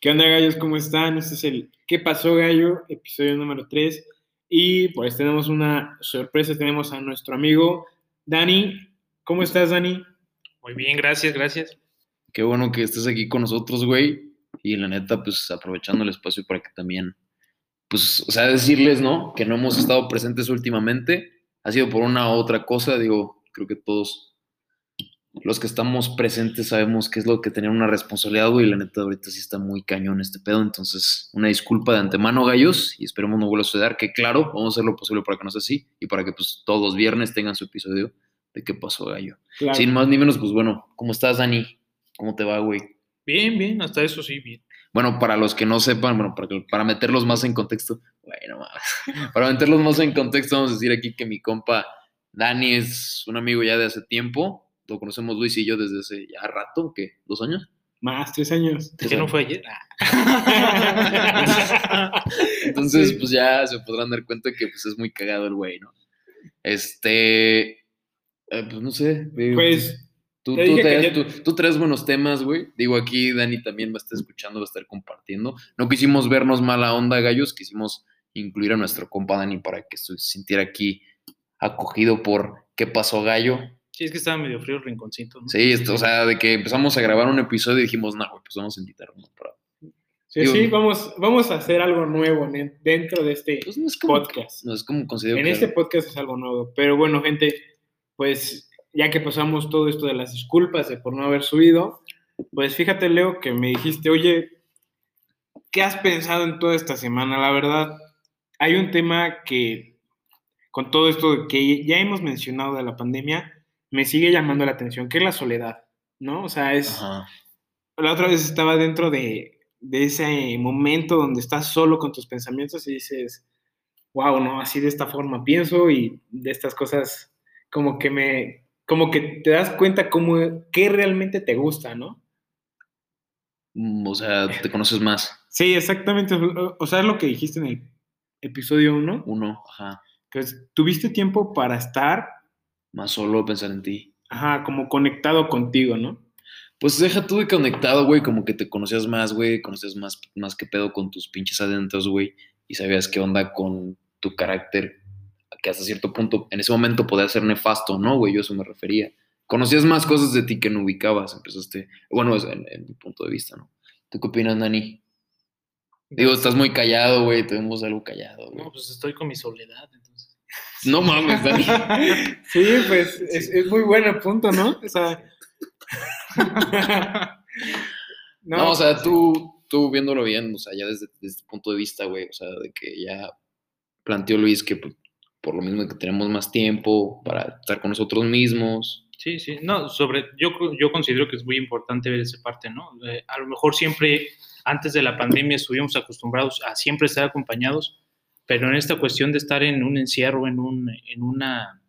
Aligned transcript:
¿Qué 0.00 0.08
onda, 0.08 0.26
gallos? 0.26 0.56
¿Cómo 0.56 0.78
están? 0.78 1.18
Este 1.18 1.34
es 1.34 1.44
el 1.44 1.70
¿Qué 1.86 1.98
pasó, 1.98 2.34
gallo? 2.34 2.84
Episodio 2.88 3.36
número 3.36 3.68
3. 3.68 4.02
Y 4.48 4.88
pues 4.94 5.18
tenemos 5.18 5.48
una 5.48 5.98
sorpresa. 6.00 6.56
Tenemos 6.56 6.94
a 6.94 7.02
nuestro 7.02 7.34
amigo 7.34 7.84
Dani. 8.24 8.80
¿Cómo 9.24 9.42
estás, 9.42 9.68
Dani? 9.68 10.02
Muy 10.62 10.72
bien, 10.72 10.96
gracias, 10.96 11.34
gracias. 11.34 11.76
Qué 12.32 12.42
bueno 12.42 12.72
que 12.72 12.82
estés 12.82 13.06
aquí 13.06 13.28
con 13.28 13.42
nosotros, 13.42 13.84
güey. 13.84 14.32
Y 14.62 14.74
la 14.76 14.88
neta, 14.88 15.22
pues 15.22 15.50
aprovechando 15.50 16.02
el 16.02 16.08
espacio 16.08 16.44
para 16.48 16.60
que 16.60 16.70
también, 16.74 17.14
pues, 17.86 18.24
o 18.26 18.32
sea, 18.32 18.46
decirles, 18.46 19.02
¿no? 19.02 19.34
Que 19.36 19.44
no 19.44 19.56
hemos 19.56 19.76
estado 19.76 20.08
presentes 20.08 20.48
últimamente. 20.48 21.30
Ha 21.62 21.72
sido 21.72 21.90
por 21.90 22.00
una 22.00 22.26
u 22.30 22.38
otra 22.38 22.64
cosa. 22.64 22.96
Digo, 22.96 23.44
creo 23.52 23.66
que 23.66 23.76
todos 23.76 24.29
los 25.32 25.60
que 25.60 25.66
estamos 25.66 26.08
presentes 26.10 26.68
sabemos 26.68 27.08
que 27.08 27.20
es 27.20 27.26
lo 27.26 27.40
que 27.40 27.50
tener 27.50 27.70
una 27.70 27.86
responsabilidad, 27.86 28.50
güey. 28.50 28.66
La 28.66 28.76
neta, 28.76 29.02
ahorita 29.02 29.30
sí 29.30 29.38
está 29.38 29.58
muy 29.58 29.82
cañón 29.82 30.20
este 30.20 30.40
pedo. 30.40 30.60
Entonces, 30.60 31.30
una 31.32 31.48
disculpa 31.48 31.92
de 31.92 32.00
antemano, 32.00 32.44
gallos. 32.44 32.94
Y 32.98 33.04
esperemos 33.04 33.38
no 33.38 33.46
vuelva 33.46 33.62
a 33.62 33.64
suceder. 33.64 33.96
Que 33.96 34.12
claro, 34.12 34.46
vamos 34.46 34.74
a 34.76 34.80
hacer 34.80 34.84
lo 34.84 34.96
posible 34.96 35.22
para 35.22 35.38
que 35.38 35.44
no 35.44 35.50
sea 35.50 35.60
así. 35.60 35.86
Y 36.00 36.06
para 36.06 36.24
que, 36.24 36.32
pues, 36.32 36.62
todos 36.66 36.82
los 36.82 36.96
viernes 36.96 37.32
tengan 37.32 37.54
su 37.54 37.64
episodio 37.64 38.12
de 38.54 38.64
qué 38.64 38.74
pasó, 38.74 39.06
gallo. 39.06 39.38
Claro. 39.58 39.74
Sin 39.74 39.92
más 39.92 40.08
ni 40.08 40.18
menos, 40.18 40.36
pues 40.36 40.50
bueno, 40.50 40.86
¿cómo 40.96 41.12
estás, 41.12 41.38
Dani? 41.38 41.78
¿Cómo 42.16 42.34
te 42.34 42.44
va, 42.44 42.58
güey? 42.58 42.80
Bien, 43.24 43.56
bien, 43.56 43.80
hasta 43.82 44.02
eso 44.02 44.22
sí, 44.22 44.40
bien. 44.40 44.62
Bueno, 44.92 45.20
para 45.20 45.36
los 45.36 45.54
que 45.54 45.66
no 45.66 45.78
sepan, 45.78 46.18
bueno, 46.18 46.34
para, 46.34 46.48
para 46.68 46.82
meterlos 46.82 47.24
más 47.24 47.44
en 47.44 47.54
contexto, 47.54 48.00
bueno, 48.22 48.66
para 49.32 49.52
meterlos 49.52 49.80
más 49.80 50.00
en 50.00 50.12
contexto, 50.12 50.56
vamos 50.56 50.72
a 50.72 50.74
decir 50.74 50.90
aquí 50.90 51.14
que 51.14 51.26
mi 51.26 51.40
compa 51.40 51.86
Dani 52.32 52.74
es 52.74 53.24
un 53.26 53.36
amigo 53.36 53.62
ya 53.62 53.76
de 53.76 53.86
hace 53.86 54.02
tiempo. 54.02 54.69
Lo 54.90 54.98
conocemos 54.98 55.36
Luis 55.36 55.56
y 55.56 55.64
yo 55.64 55.76
desde 55.78 56.00
hace 56.00 56.26
ya 56.26 56.46
rato, 56.48 56.92
¿qué? 56.94 57.12
¿Dos 57.24 57.40
años? 57.40 57.70
Más, 58.02 58.32
tres 58.32 58.50
años. 58.52 58.94
¿Que 58.98 59.16
no 59.16 59.26
fue 59.28 59.40
ayer? 59.40 59.62
Ah. 60.00 60.00
Entonces, 62.64 63.10
Sí. 63.10 63.14
pues 63.16 63.30
ya 63.30 63.66
se 63.66 63.78
podrán 63.80 64.10
dar 64.10 64.24
cuenta 64.24 64.50
que 64.52 64.68
pues 64.68 64.84
es 64.86 64.98
muy 64.98 65.10
cagado 65.12 65.46
el 65.46 65.54
güey, 65.54 65.78
¿no? 65.80 65.92
Este, 66.62 67.70
eh, 67.70 68.66
pues 68.68 68.80
no 68.80 68.90
sé. 68.90 69.26
güey, 69.32 69.54
Pues, 69.54 70.06
Tú, 70.42 70.56
Te 70.56 70.64
tú, 70.66 70.76
traes, 70.78 71.02
ya- 71.02 71.12
tú- 71.12 71.42
tú 71.44 71.54
traes 71.54 71.76
buenos 71.76 72.06
temas, 72.06 72.42
güey. 72.42 72.68
Digo, 72.74 72.96
aquí 72.96 73.30
Dani 73.32 73.62
también 73.62 73.90
va 73.90 73.96
a 73.96 73.98
estar 73.98 74.18
escuchando, 74.18 74.58
va 74.58 74.64
a 74.64 74.66
estar 74.72 74.86
compartiendo. 74.86 75.54
No 75.76 75.86
quisimos 75.86 76.30
vernos 76.30 76.62
mala 76.62 76.94
onda, 76.94 77.20
gallos. 77.20 77.52
Quisimos 77.52 78.06
incluir 78.32 78.72
a 78.72 78.78
nuestro 78.78 79.10
compa 79.10 79.36
Dani 79.36 79.58
para 79.58 79.82
que 79.82 79.98
se 79.98 80.16
sintiera 80.16 80.62
aquí 80.62 81.02
acogido 81.58 82.22
por 82.22 82.64
¿Qué 82.74 82.86
pasó, 82.86 83.22
gallo? 83.22 83.58
Sí, 83.92 84.04
es 84.04 84.10
que 84.12 84.18
estaba 84.18 84.38
medio 84.38 84.60
frío 84.60 84.76
el 84.76 84.82
rinconcito, 84.84 85.40
¿no? 85.40 85.48
Sí, 85.48 85.72
esto, 85.72 85.94
o 85.94 85.98
sea, 85.98 86.24
de 86.24 86.38
que 86.38 86.54
empezamos 86.54 86.96
a 86.96 87.00
grabar 87.02 87.28
un 87.28 87.38
episodio 87.38 87.78
y 87.78 87.82
dijimos, 87.82 88.14
no, 88.14 88.28
güey, 88.30 88.42
pues 88.42 88.54
vamos 88.56 88.76
a 88.78 88.80
invitarnos. 88.80 89.30
Pero, 89.36 89.54
sí, 90.28 90.40
Digo- 90.40 90.52
sí, 90.52 90.66
vamos, 90.68 91.14
vamos 91.18 91.50
a 91.50 91.56
hacer 91.56 91.82
algo 91.82 92.06
nuevo 92.06 92.46
ne- 92.46 92.78
dentro 92.82 93.22
de 93.22 93.32
este 93.32 93.60
pues 93.64 93.76
no 93.76 93.86
es 93.88 93.98
como, 93.98 94.14
podcast. 94.14 94.64
no 94.64 94.72
es 94.74 94.84
como 94.84 95.06
considero 95.06 95.38
En 95.38 95.44
que- 95.44 95.50
este 95.50 95.68
podcast 95.68 96.08
es 96.08 96.16
algo 96.16 96.36
nuevo. 96.36 96.72
Pero 96.74 96.96
bueno, 96.96 97.20
gente, 97.22 97.52
pues 98.16 98.70
ya 98.92 99.10
que 99.10 99.20
pasamos 99.20 99.68
todo 99.70 99.88
esto 99.88 100.06
de 100.06 100.14
las 100.14 100.32
disculpas 100.32 100.88
de 100.88 100.96
por 100.96 101.14
no 101.14 101.24
haber 101.24 101.42
subido, 101.42 102.02
pues 102.52 102.74
fíjate, 102.76 103.08
Leo, 103.08 103.38
que 103.40 103.52
me 103.52 103.68
dijiste, 103.68 104.08
oye, 104.08 104.50
¿qué 105.70 105.82
has 105.82 105.96
pensado 105.96 106.44
en 106.44 106.58
toda 106.58 106.74
esta 106.74 106.96
semana? 106.96 107.38
La 107.38 107.50
verdad, 107.50 107.96
hay 108.58 108.76
un 108.76 108.90
tema 108.90 109.42
que, 109.44 109.96
con 110.70 110.90
todo 110.90 111.08
esto 111.08 111.46
que 111.48 111.84
ya 111.84 111.98
hemos 111.98 112.22
mencionado 112.22 112.74
de 112.76 112.82
la 112.82 112.96
pandemia, 112.96 113.52
me 113.90 114.04
sigue 114.04 114.30
llamando 114.32 114.64
la 114.64 114.72
atención, 114.72 115.08
que 115.08 115.18
es 115.18 115.24
la 115.24 115.32
soledad, 115.32 115.84
¿no? 116.20 116.44
O 116.44 116.48
sea, 116.48 116.74
es... 116.74 117.00
Ajá. 117.00 117.26
La 117.96 118.12
otra 118.12 118.28
vez 118.28 118.42
estaba 118.44 118.76
dentro 118.76 119.10
de, 119.10 119.58
de 119.80 120.04
ese 120.04 120.56
momento 120.58 121.16
donde 121.16 121.40
estás 121.40 121.72
solo 121.72 121.98
con 121.98 122.12
tus 122.12 122.26
pensamientos 122.26 122.86
y 122.88 122.94
dices, 122.94 123.46
wow, 124.14 124.40
¿no? 124.40 124.60
Así 124.60 124.80
de 124.80 124.88
esta 124.88 125.06
forma 125.06 125.44
pienso 125.44 125.90
y 125.90 126.22
de 126.30 126.50
estas 126.50 126.74
cosas 126.74 127.34
como 127.70 127.98
que 127.98 128.10
me, 128.10 128.66
como 128.86 129.10
que 129.10 129.40
te 129.44 129.50
das 129.50 129.70
cuenta 129.70 130.08
cómo, 130.08 130.36
qué 130.72 130.88
realmente 130.88 131.40
te 131.40 131.54
gusta, 131.54 131.94
¿no? 131.94 132.22
Mm, 133.74 134.06
O 134.06 134.14
sea, 134.14 134.48
te 134.62 134.70
conoces 134.70 135.00
más. 135.00 135.38
Sí, 135.48 135.74
exactamente. 135.74 136.34
O 136.78 136.86
sea, 136.86 137.00
es 137.00 137.04
lo 137.04 137.18
que 137.18 137.26
dijiste 137.26 137.58
en 137.60 137.66
el 137.66 137.82
episodio 138.40 138.94
1, 138.96 139.24
Uno, 139.26 139.62
ajá. 139.68 140.00
que 140.30 140.42
tuviste 140.74 141.10
tiempo 141.10 141.52
para 141.52 141.76
estar, 141.76 142.28
Más 142.92 143.10
solo 143.12 143.44
pensar 143.44 143.70
en 143.70 143.82
ti. 143.82 144.14
ajá, 144.28 144.62
como 144.64 144.88
conectado 144.88 145.48
contigo, 145.48 145.96
¿no? 145.96 146.20
Pues 146.78 146.98
deja 146.98 147.26
tú 147.26 147.38
de 147.38 147.46
conectado, 147.48 148.06
güey, 148.06 148.22
como 148.22 148.44
que 148.44 148.54
te 148.54 148.68
conocías 148.68 149.06
más, 149.06 149.32
güey, 149.34 149.60
conocías 149.60 149.96
más, 149.96 150.20
más 150.34 150.56
que 150.56 150.66
pedo 150.66 150.92
con 150.92 151.10
tus 151.10 151.28
pinches 151.28 151.60
adentros, 151.60 152.08
güey, 152.08 152.34
y 152.68 152.74
sabías 152.74 153.06
qué 153.06 153.20
onda 153.20 153.52
con 153.52 153.98
tu 154.18 154.34
carácter, 154.34 155.02
que 155.62 155.68
hasta 155.70 155.84
cierto 155.84 156.12
punto, 156.12 156.48
en 156.50 156.60
ese 156.60 156.72
momento 156.72 157.06
podía 157.06 157.28
ser 157.28 157.42
nefasto, 157.42 157.98
¿no, 157.98 158.16
güey? 158.16 158.32
Yo 158.32 158.40
a 158.40 158.42
eso 158.42 158.54
me 158.54 158.64
refería. 158.64 159.12
Conocías 159.46 159.84
más 159.84 160.06
cosas 160.06 160.32
de 160.32 160.42
ti 160.42 160.58
que 160.58 160.70
no 160.70 160.82
ubicabas, 160.82 161.34
empezaste, 161.34 161.88
bueno, 162.10 162.34
es 162.34 162.44
en, 162.44 162.64
en 162.70 162.86
mi 162.86 162.94
punto 162.94 163.24
de 163.24 163.30
vista, 163.30 163.56
¿no? 163.56 163.70
¿Tú 164.08 164.18
qué 164.20 164.28
opinas, 164.28 164.58
Dani? 164.58 165.02
Digo, 166.08 166.32
estás 166.32 166.54
muy 166.54 166.72
callado, 166.72 167.24
güey, 167.24 167.46
te 167.46 167.54
vemos 167.54 167.84
algo 167.84 168.02
callado, 168.02 168.50
güey. 168.50 168.64
No, 168.64 168.72
pues 168.72 168.90
estoy 168.90 169.12
con 169.12 169.28
mi 169.28 169.36
soledad. 169.36 169.88
No 170.86 171.02
mames, 171.02 171.42
Dani. 171.44 171.64
sí, 172.44 172.64
pues 172.88 173.20
es, 173.20 173.48
es 173.50 173.66
muy 173.66 173.82
buen 173.82 174.18
punto, 174.20 174.50
¿no? 174.52 174.78
O 174.82 174.88
sea... 174.88 175.22
No, 178.42 178.70
o 178.70 178.74
sea, 178.74 179.00
tú, 179.02 179.62
tú 179.68 179.90
viéndolo 179.90 180.24
bien, 180.24 180.54
o 180.54 180.58
sea, 180.58 180.72
ya 180.76 180.86
desde, 180.86 181.06
desde 181.20 181.26
este 181.26 181.44
punto 181.48 181.70
de 181.72 181.76
vista, 181.76 182.06
güey, 182.06 182.24
o 182.28 182.32
sea, 182.32 182.48
de 182.48 182.72
que 182.72 182.94
ya 183.04 183.30
planteó 184.02 184.38
Luis 184.38 184.62
que 184.64 184.76
pues, 184.76 184.94
por 185.42 185.54
lo 185.54 185.62
mismo 185.62 185.86
que 185.86 185.94
tenemos 185.94 186.28
más 186.28 186.50
tiempo 186.50 187.22
para 187.22 187.58
estar 187.60 187.80
con 187.80 187.90
nosotros 187.90 188.24
mismos. 188.24 189.06
Sí, 189.18 189.38
sí, 189.38 189.58
no, 189.62 189.88
sobre, 189.90 190.24
yo, 190.38 190.52
creo- 190.56 190.72
yo 190.78 190.90
considero 190.90 191.28
que 191.28 191.36
es 191.36 191.44
muy 191.44 191.56
importante 191.58 192.08
ver 192.08 192.20
esa 192.20 192.38
parte, 192.42 192.70
¿no? 192.70 192.90
Eh, 193.06 193.22
a 193.28 193.38
lo 193.38 193.46
mejor 193.46 193.74
siempre, 193.74 194.28
antes 194.64 194.94
de 194.94 195.02
la 195.02 195.18
pandemia, 195.18 195.56
estuvimos 195.56 195.94
acostumbrados 195.94 196.60
a 196.66 196.74
siempre 196.74 197.06
estar 197.06 197.24
acompañados, 197.24 198.00
pero 198.50 198.68
en 198.68 198.74
esta 198.74 198.96
cuestión 198.96 199.30
de 199.30 199.38
estar 199.38 199.62
en 199.62 199.84
un 199.84 199.96
encierro, 199.96 200.48
en 200.48 200.58
un, 200.58 200.90
en 200.90 201.22
una, 201.22 201.80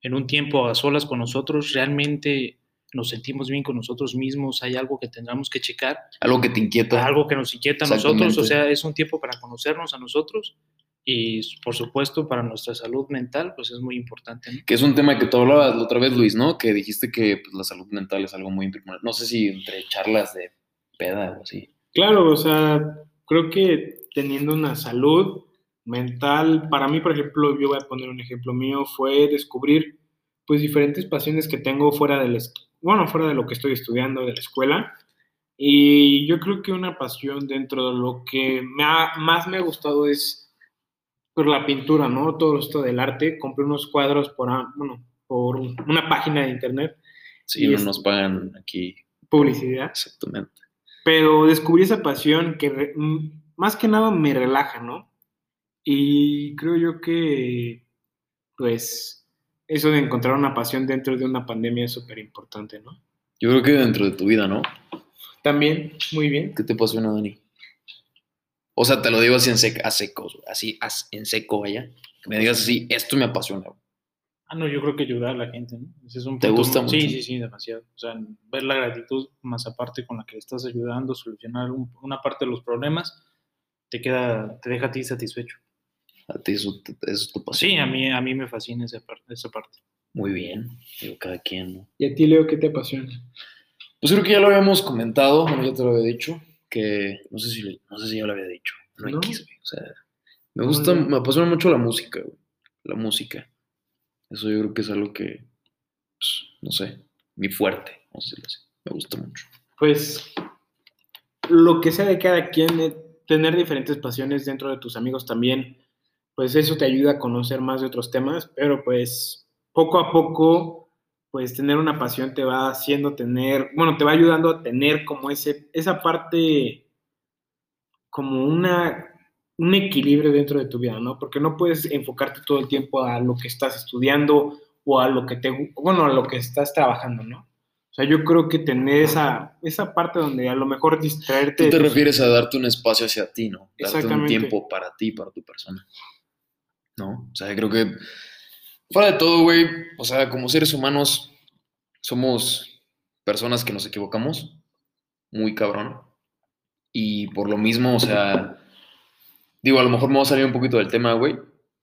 en 0.00 0.14
un 0.14 0.26
tiempo 0.26 0.66
a 0.66 0.74
solas 0.74 1.06
con 1.06 1.20
nosotros, 1.20 1.74
realmente 1.74 2.58
nos 2.92 3.10
sentimos 3.10 3.48
bien 3.48 3.62
con 3.62 3.76
nosotros 3.76 4.16
mismos, 4.16 4.64
hay 4.64 4.74
algo 4.74 4.98
que 4.98 5.06
tendremos 5.06 5.48
que 5.48 5.60
checar, 5.60 5.96
Algo 6.18 6.40
que 6.40 6.48
te 6.48 6.58
inquieta. 6.58 7.06
algo 7.06 7.28
que 7.28 7.36
nos 7.36 7.54
inquieta 7.54 7.84
a 7.84 7.88
nosotros, 7.88 8.36
o 8.36 8.42
sea, 8.42 8.68
es 8.68 8.82
un 8.82 8.94
tiempo 8.94 9.20
para 9.20 9.38
conocernos 9.38 9.94
a 9.94 9.98
nosotros 9.98 10.56
y, 11.04 11.40
por 11.60 11.76
supuesto, 11.76 12.26
para 12.26 12.42
nuestra 12.42 12.74
salud 12.74 13.06
mental, 13.08 13.52
pues 13.54 13.70
es 13.70 13.78
muy 13.78 13.94
importante, 13.94 14.50
¿no? 14.52 14.58
Que 14.66 14.74
es 14.74 14.82
un 14.82 14.96
tema 14.96 15.20
que 15.20 15.26
tú 15.26 15.36
hablabas 15.36 15.76
la 15.76 15.84
otra 15.84 16.00
vez, 16.00 16.12
Luis, 16.16 16.34
¿no? 16.34 16.58
Que 16.58 16.72
dijiste 16.72 17.12
que 17.12 17.36
pues, 17.44 17.54
la 17.54 17.62
salud 17.62 17.86
mental 17.92 18.24
es 18.24 18.34
algo 18.34 18.50
muy 18.50 18.66
importante. 18.66 18.98
No 19.04 19.12
sé 19.12 19.24
si 19.24 19.46
entre 19.46 19.84
charlas 19.88 20.34
de 20.34 20.50
peda 20.98 21.36
o 21.38 21.42
así. 21.44 21.76
Claro, 21.94 22.28
o 22.28 22.36
sea, 22.36 22.80
creo 23.24 23.50
que 23.50 23.98
teniendo 24.12 24.52
una 24.52 24.74
salud 24.74 25.44
mental, 25.84 26.68
para 26.70 26.88
mí, 26.88 27.00
por 27.00 27.12
ejemplo, 27.12 27.58
yo 27.58 27.68
voy 27.68 27.78
a 27.80 27.88
poner 27.88 28.08
un 28.08 28.20
ejemplo 28.20 28.52
mío, 28.52 28.84
fue 28.84 29.28
descubrir 29.28 29.98
pues 30.46 30.60
diferentes 30.60 31.06
pasiones 31.06 31.46
que 31.48 31.58
tengo 31.58 31.92
fuera 31.92 32.18
del, 32.22 32.38
bueno, 32.80 33.06
fuera 33.08 33.28
de 33.28 33.34
lo 33.34 33.46
que 33.46 33.54
estoy 33.54 33.72
estudiando, 33.72 34.22
de 34.26 34.32
la 34.34 34.40
escuela. 34.40 34.92
Y 35.56 36.26
yo 36.26 36.40
creo 36.40 36.62
que 36.62 36.72
una 36.72 36.98
pasión 36.98 37.46
dentro 37.46 37.90
de 37.92 37.98
lo 37.98 38.24
que 38.28 38.62
me 38.62 38.82
ha- 38.84 39.12
más 39.18 39.46
me 39.46 39.58
ha 39.58 39.60
gustado 39.60 40.06
es 40.08 40.52
por 41.34 41.46
la 41.46 41.64
pintura, 41.64 42.08
¿no? 42.08 42.36
Todo 42.36 42.58
esto 42.58 42.82
del 42.82 42.98
arte. 42.98 43.38
Compré 43.38 43.64
unos 43.64 43.86
cuadros 43.86 44.30
por, 44.30 44.50
a- 44.50 44.72
bueno, 44.76 45.04
por 45.26 45.56
un- 45.56 45.76
una 45.86 46.08
página 46.08 46.42
de 46.42 46.50
internet, 46.50 46.96
Sí, 47.44 47.64
Y 47.64 47.68
no 47.68 47.74
es- 47.76 47.84
nos 47.84 48.00
pagan 48.00 48.52
aquí. 48.58 48.94
publicidad. 49.28 49.86
Exactamente. 49.86 50.52
pero 51.04 51.46
descubrí 51.46 51.82
esa 51.82 52.00
pasión 52.02 52.56
que 52.58 52.92
más 53.56 53.74
que 53.76 53.88
nada 53.88 54.10
me 54.12 54.32
relaja, 54.34 54.80
¿no? 54.80 55.10
Y 55.84 56.54
creo 56.56 56.76
yo 56.76 57.00
que, 57.00 57.84
pues, 58.56 59.26
eso 59.66 59.90
de 59.90 59.98
encontrar 59.98 60.34
una 60.34 60.54
pasión 60.54 60.86
dentro 60.86 61.16
de 61.16 61.24
una 61.24 61.44
pandemia 61.44 61.84
es 61.86 61.92
súper 61.92 62.18
importante, 62.18 62.80
¿no? 62.80 63.02
Yo 63.40 63.50
creo 63.50 63.62
que 63.62 63.72
dentro 63.72 64.04
de 64.04 64.12
tu 64.12 64.26
vida, 64.26 64.46
¿no? 64.46 64.62
También, 65.42 65.94
muy 66.12 66.28
bien. 66.28 66.54
¿Qué 66.54 66.62
te 66.62 66.74
apasiona, 66.74 67.10
Dani? 67.12 67.36
O 68.74 68.84
sea, 68.84 69.02
te 69.02 69.10
lo 69.10 69.20
digo 69.20 69.34
así 69.36 69.50
en 69.50 69.56
sec- 69.56 69.80
a 69.84 69.90
secos, 69.90 70.38
así 70.46 70.78
as- 70.80 71.08
en 71.10 71.26
seco, 71.26 71.60
vaya. 71.60 71.90
Que 72.22 72.28
me 72.30 72.38
digas 72.38 72.60
así, 72.62 72.86
esto 72.88 73.16
me 73.16 73.24
apasiona. 73.24 73.66
güey. 73.66 73.78
Ah, 74.46 74.54
no, 74.54 74.68
yo 74.68 74.80
creo 74.80 74.94
que 74.96 75.02
ayudar 75.04 75.30
a 75.34 75.46
la 75.46 75.50
gente, 75.50 75.76
¿no? 75.78 75.88
Ese 76.06 76.18
es 76.20 76.26
un 76.26 76.38
¿Te 76.38 76.50
gusta 76.50 76.80
muy- 76.82 76.90
Sí, 76.90 76.96
mucho? 76.98 77.08
sí, 77.08 77.22
sí, 77.22 77.38
demasiado. 77.38 77.82
O 77.94 77.98
sea, 77.98 78.14
ver 78.50 78.62
la 78.62 78.74
gratitud 78.76 79.28
más 79.42 79.66
aparte 79.66 80.06
con 80.06 80.18
la 80.18 80.24
que 80.24 80.32
le 80.34 80.38
estás 80.38 80.64
ayudando 80.66 81.12
a 81.12 81.16
solucionar 81.16 81.70
un- 81.70 81.90
una 82.02 82.20
parte 82.20 82.44
de 82.44 82.50
los 82.50 82.62
problemas, 82.62 83.18
te 83.90 84.00
queda, 84.00 84.60
te 84.60 84.70
deja 84.70 84.86
a 84.86 84.90
ti 84.92 85.02
satisfecho. 85.02 85.56
A 86.28 86.38
ti 86.38 86.52
eso, 86.52 86.80
te- 86.82 86.92
eso 87.10 87.24
es 87.24 87.32
tu 87.32 87.44
pasión. 87.44 87.70
Sí, 87.70 87.76
a 87.78 87.86
mí, 87.86 88.10
a 88.10 88.20
mí 88.20 88.34
me 88.34 88.48
fascina 88.48 88.84
esa 88.84 89.00
parte. 89.00 89.32
Esa 89.34 89.48
parte. 89.50 89.78
Muy 90.14 90.32
bien. 90.32 90.68
Digo, 91.00 91.16
cada 91.18 91.38
quien, 91.38 91.74
¿no? 91.74 91.88
¿Y 91.98 92.06
a 92.06 92.14
ti, 92.14 92.26
Leo, 92.26 92.46
qué 92.46 92.56
te 92.56 92.68
apasiona? 92.68 93.10
Pues 94.00 94.12
creo 94.12 94.24
que 94.24 94.32
ya 94.32 94.40
lo 94.40 94.48
habíamos 94.48 94.82
comentado, 94.82 95.44
bueno, 95.44 95.64
ya 95.64 95.72
te 95.74 95.82
lo 95.82 95.90
había 95.90 96.02
dicho, 96.12 96.40
que 96.68 97.20
no 97.30 97.38
sé 97.38 97.50
si, 97.50 97.80
no 97.90 97.98
sé 97.98 98.08
si 98.08 98.16
ya 98.18 98.26
lo 98.26 98.32
había 98.32 98.46
dicho. 98.46 98.74
No, 98.98 99.08
¿No? 99.10 99.18
X, 99.18 99.44
güey. 99.46 99.58
O 99.58 99.64
sea, 99.64 99.82
me 100.54 100.66
gusta, 100.66 100.94
no. 100.94 101.06
me 101.08 101.16
apasiona 101.18 101.48
mucho 101.48 101.70
la 101.70 101.78
música, 101.78 102.20
güey. 102.20 102.36
La 102.84 102.94
música. 102.96 103.48
Eso 104.28 104.50
yo 104.50 104.58
creo 104.60 104.74
que 104.74 104.80
es 104.82 104.90
algo 104.90 105.12
que, 105.12 105.44
pues, 106.18 106.42
no 106.62 106.70
sé, 106.72 106.98
mi 107.36 107.48
fuerte, 107.48 107.92
vamos 108.12 108.24
a 108.26 108.30
decirlo 108.30 108.44
así. 108.46 108.58
Me 108.84 108.92
gusta 108.92 109.16
mucho. 109.18 109.46
Pues 109.78 110.32
lo 111.48 111.80
que 111.80 111.92
sea 111.92 112.04
de 112.04 112.18
cada 112.18 112.50
quien, 112.50 112.80
eh, 112.80 112.94
tener 113.26 113.56
diferentes 113.56 113.96
pasiones 113.98 114.44
dentro 114.44 114.68
de 114.70 114.78
tus 114.78 114.96
amigos 114.96 115.26
también, 115.26 115.76
pues 116.34 116.54
eso 116.54 116.76
te 116.76 116.84
ayuda 116.84 117.12
a 117.12 117.18
conocer 117.18 117.60
más 117.60 117.80
de 117.80 117.86
otros 117.86 118.10
temas, 118.10 118.50
pero 118.56 118.82
pues 118.84 119.48
poco 119.72 119.98
a 119.98 120.10
poco, 120.10 120.90
pues 121.30 121.54
tener 121.54 121.76
una 121.76 121.98
pasión 121.98 122.34
te 122.34 122.44
va 122.44 122.68
haciendo 122.68 123.14
tener, 123.14 123.70
bueno, 123.74 123.96
te 123.96 124.04
va 124.04 124.12
ayudando 124.12 124.50
a 124.50 124.62
tener 124.62 125.04
como 125.04 125.30
ese, 125.30 125.68
esa 125.72 126.02
parte, 126.02 126.86
como 128.10 128.44
una, 128.44 129.06
un 129.58 129.74
equilibrio 129.74 130.32
dentro 130.32 130.58
de 130.58 130.66
tu 130.66 130.78
vida, 130.78 130.98
¿no? 131.00 131.18
Porque 131.18 131.40
no 131.40 131.56
puedes 131.56 131.90
enfocarte 131.90 132.40
todo 132.46 132.58
el 132.58 132.68
tiempo 132.68 133.02
a 133.02 133.20
lo 133.20 133.34
que 133.36 133.48
estás 133.48 133.76
estudiando 133.76 134.58
o 134.84 135.00
a 135.00 135.08
lo 135.08 135.26
que 135.26 135.36
te, 135.36 135.72
bueno, 135.74 136.04
a 136.04 136.12
lo 136.12 136.24
que 136.24 136.36
estás 136.36 136.72
trabajando, 136.72 137.22
¿no? 137.22 137.48
O 137.92 137.94
sea, 137.94 138.06
yo 138.06 138.24
creo 138.24 138.48
que 138.48 138.58
tener 138.58 139.02
esa, 139.02 139.58
esa 139.60 139.92
parte 139.92 140.18
donde 140.18 140.48
a 140.48 140.54
lo 140.54 140.64
mejor 140.64 140.98
distraerte. 140.98 141.64
Tú 141.64 141.70
te 141.70 141.78
refieres 141.78 142.20
a 142.22 142.28
darte 142.28 142.56
un 142.56 142.64
espacio 142.64 143.04
hacia 143.04 143.30
ti, 143.30 143.50
¿no? 143.50 143.70
Darte 143.78 144.06
un 144.06 144.24
tiempo 144.24 144.66
para 144.66 144.96
ti, 144.96 145.12
para 145.12 145.30
tu 145.30 145.42
persona. 145.42 145.86
¿No? 147.02 147.28
O 147.32 147.34
sea, 147.34 147.52
creo 147.56 147.68
que 147.68 147.96
fuera 148.92 149.10
de 149.10 149.18
todo, 149.18 149.42
güey, 149.42 149.66
o 149.98 150.04
sea, 150.04 150.28
como 150.30 150.48
seres 150.48 150.72
humanos 150.72 151.32
somos 152.00 152.80
personas 153.24 153.64
que 153.64 153.72
nos 153.72 153.84
equivocamos, 153.86 154.56
muy 155.32 155.54
cabrón. 155.56 156.00
Y 156.92 157.26
por 157.28 157.50
lo 157.50 157.56
mismo, 157.58 157.96
o 157.96 158.00
sea, 158.00 158.56
digo, 159.62 159.80
a 159.80 159.82
lo 159.82 159.88
mejor 159.90 160.10
me 160.10 160.14
voy 160.16 160.22
a 160.22 160.28
salir 160.28 160.44
un 160.44 160.52
poquito 160.52 160.76
del 160.78 160.86
tema, 160.88 161.14
güey, 161.14 161.36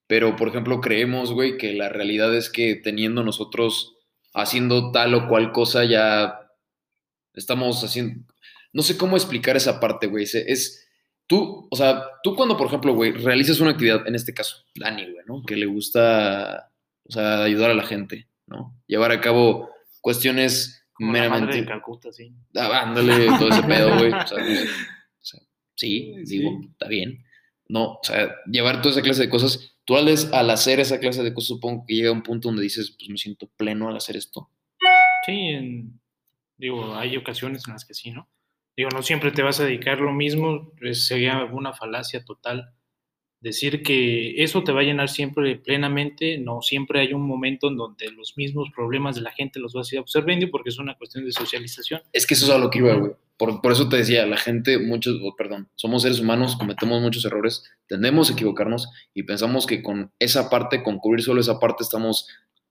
pero 0.08 0.38
por 0.38 0.48
ejemplo, 0.48 0.80
creemos, 0.80 1.34
güey, 1.34 1.58
que 1.58 1.74
la 1.74 1.90
realidad 1.90 2.34
es 2.34 2.50
que 2.50 2.76
teniendo 2.76 3.22
nosotros 3.24 3.98
haciendo 4.34 4.92
tal 4.94 5.14
o 5.16 5.28
cual 5.28 5.52
cosa 5.52 5.84
ya 5.84 6.40
estamos 7.34 7.84
haciendo, 7.84 8.24
no 8.72 8.84
sé 8.84 8.98
cómo 8.98 9.18
explicar 9.18 9.58
esa 9.58 9.82
parte, 9.82 10.08
güey. 10.08 10.24
Es, 10.24 10.36
es- 10.36 10.86
tú, 11.30 11.68
o 11.72 11.76
sea, 11.78 12.04
tú 12.24 12.36
cuando, 12.36 12.58
por 12.58 12.68
ejemplo, 12.68 12.94
güey, 12.94 13.12
realizas 13.14 13.60
una 13.62 13.72
actividad, 13.72 14.06
en 14.08 14.16
este 14.16 14.34
caso, 14.34 14.66
Dani, 14.76 15.04
güey, 15.04 15.26
¿no? 15.28 15.44
Que 15.44 15.56
le 15.56 15.68
gusta, 15.68 16.72
o 17.08 17.12
sea, 17.12 17.44
ayudar 17.44 17.70
a 17.70 17.76
la 17.76 17.84
gente, 17.86 18.28
¿no? 18.48 18.76
Llevar 18.88 19.12
a 19.12 19.22
cabo 19.22 19.70
cuestiones 20.02 20.86
Como 20.94 21.14
la 21.14 21.20
madre 21.20 21.30
meramente... 21.30 21.62
de 21.62 21.66
Calcuta, 21.68 22.12
sí. 22.12 22.34
Ah, 22.56 22.82
ándale, 22.88 23.28
todo 23.38 23.50
ese 23.50 23.64
pedo, 23.64 23.98
güey. 23.98 24.12
O 24.12 24.28
sea. 24.28 24.38
O 25.22 25.82
sí, 25.82 26.14
Sí. 26.26 26.38
digo, 26.40 26.60
está 26.72 26.90
bien. 26.90 27.24
No, 27.70 27.94
o 27.94 28.00
sea, 28.04 28.36
llevar 28.52 28.82
toda 28.82 28.92
esa 28.96 29.02
clase 29.02 29.22
de 29.22 29.30
cosas. 29.30 29.78
Tú 29.86 29.96
al, 29.96 30.08
al 30.34 30.50
hacer 30.50 30.82
esa 30.82 31.00
clase 31.00 31.24
de 31.24 31.34
cosas, 31.34 31.48
supongo 31.50 31.86
que 31.88 31.96
llega 31.96 32.12
un 32.12 32.22
punto 32.24 32.50
donde 32.50 32.64
dices, 32.64 32.96
pues 32.98 33.10
me 33.10 33.18
siento 33.18 33.48
pleno 33.56 33.88
al 33.88 33.96
hacer 33.96 34.18
esto. 34.18 34.50
Sí, 35.26 35.32
en- 35.32 36.02
digo, 36.58 36.96
hay 36.96 37.16
ocasiones 37.16 37.66
en 37.68 37.74
las 37.74 37.86
que 37.86 37.94
sí, 37.94 38.12
¿no? 38.12 38.28
Digo, 38.78 38.90
no 38.94 39.04
siempre 39.04 39.32
te 39.32 39.42
vas 39.42 39.60
a 39.60 39.66
dedicar 39.66 40.00
lo 40.00 40.14
mismo, 40.14 40.72
pues, 40.80 41.06
sería 41.06 41.44
una 41.46 41.74
falacia 41.74 42.24
total 42.24 42.74
decir 43.42 43.84
que 43.84 44.44
eso 44.44 44.64
te 44.64 44.72
va 44.72 44.82
a 44.82 44.84
llenar 44.84 45.10
siempre 45.10 45.56
plenamente, 45.56 46.38
no 46.38 46.62
siempre 46.62 47.02
hay 47.02 47.14
un 47.14 47.26
momento 47.26 47.70
en 47.70 47.78
donde 47.78 48.12
los 48.12 48.34
mismos 48.36 48.70
problemas 48.76 49.16
de 49.16 49.22
la 49.22 49.32
gente 49.32 49.60
los 49.60 49.74
vas 49.74 49.92
a 49.92 49.96
ir 49.96 50.02
observando 50.02 50.50
porque 50.52 50.70
es 50.70 50.80
una 50.80 50.98
cuestión 50.98 51.26
de 51.26 51.32
socialización. 51.32 52.02
Es 52.12 52.28
que 52.28 52.34
eso 52.34 52.46
es 52.46 52.52
a 52.52 52.58
lo 52.58 52.70
que 52.70 52.80
iba, 52.80 52.94
güey. 52.96 53.14
Por, 53.38 53.62
por 53.62 53.72
eso 53.72 53.88
te 53.88 53.96
decía, 53.96 54.26
la 54.26 54.36
gente, 54.36 54.78
muchos, 54.80 55.18
oh, 55.24 55.34
perdón, 55.38 55.70
somos 55.76 56.02
seres 56.02 56.20
humanos, 56.20 56.58
cometemos 56.58 57.02
muchos 57.02 57.24
errores, 57.24 57.64
tendemos 57.88 58.30
a 58.30 58.34
equivocarnos 58.34 58.90
y 59.14 59.24
pensamos 59.24 59.66
que 59.66 59.82
con 59.82 60.12
esa 60.20 60.50
parte, 60.50 60.84
con 60.84 60.98
cubrir 60.98 61.24
solo 61.24 61.40
esa 61.40 61.58
parte, 61.58 61.84
estamos 61.84 62.28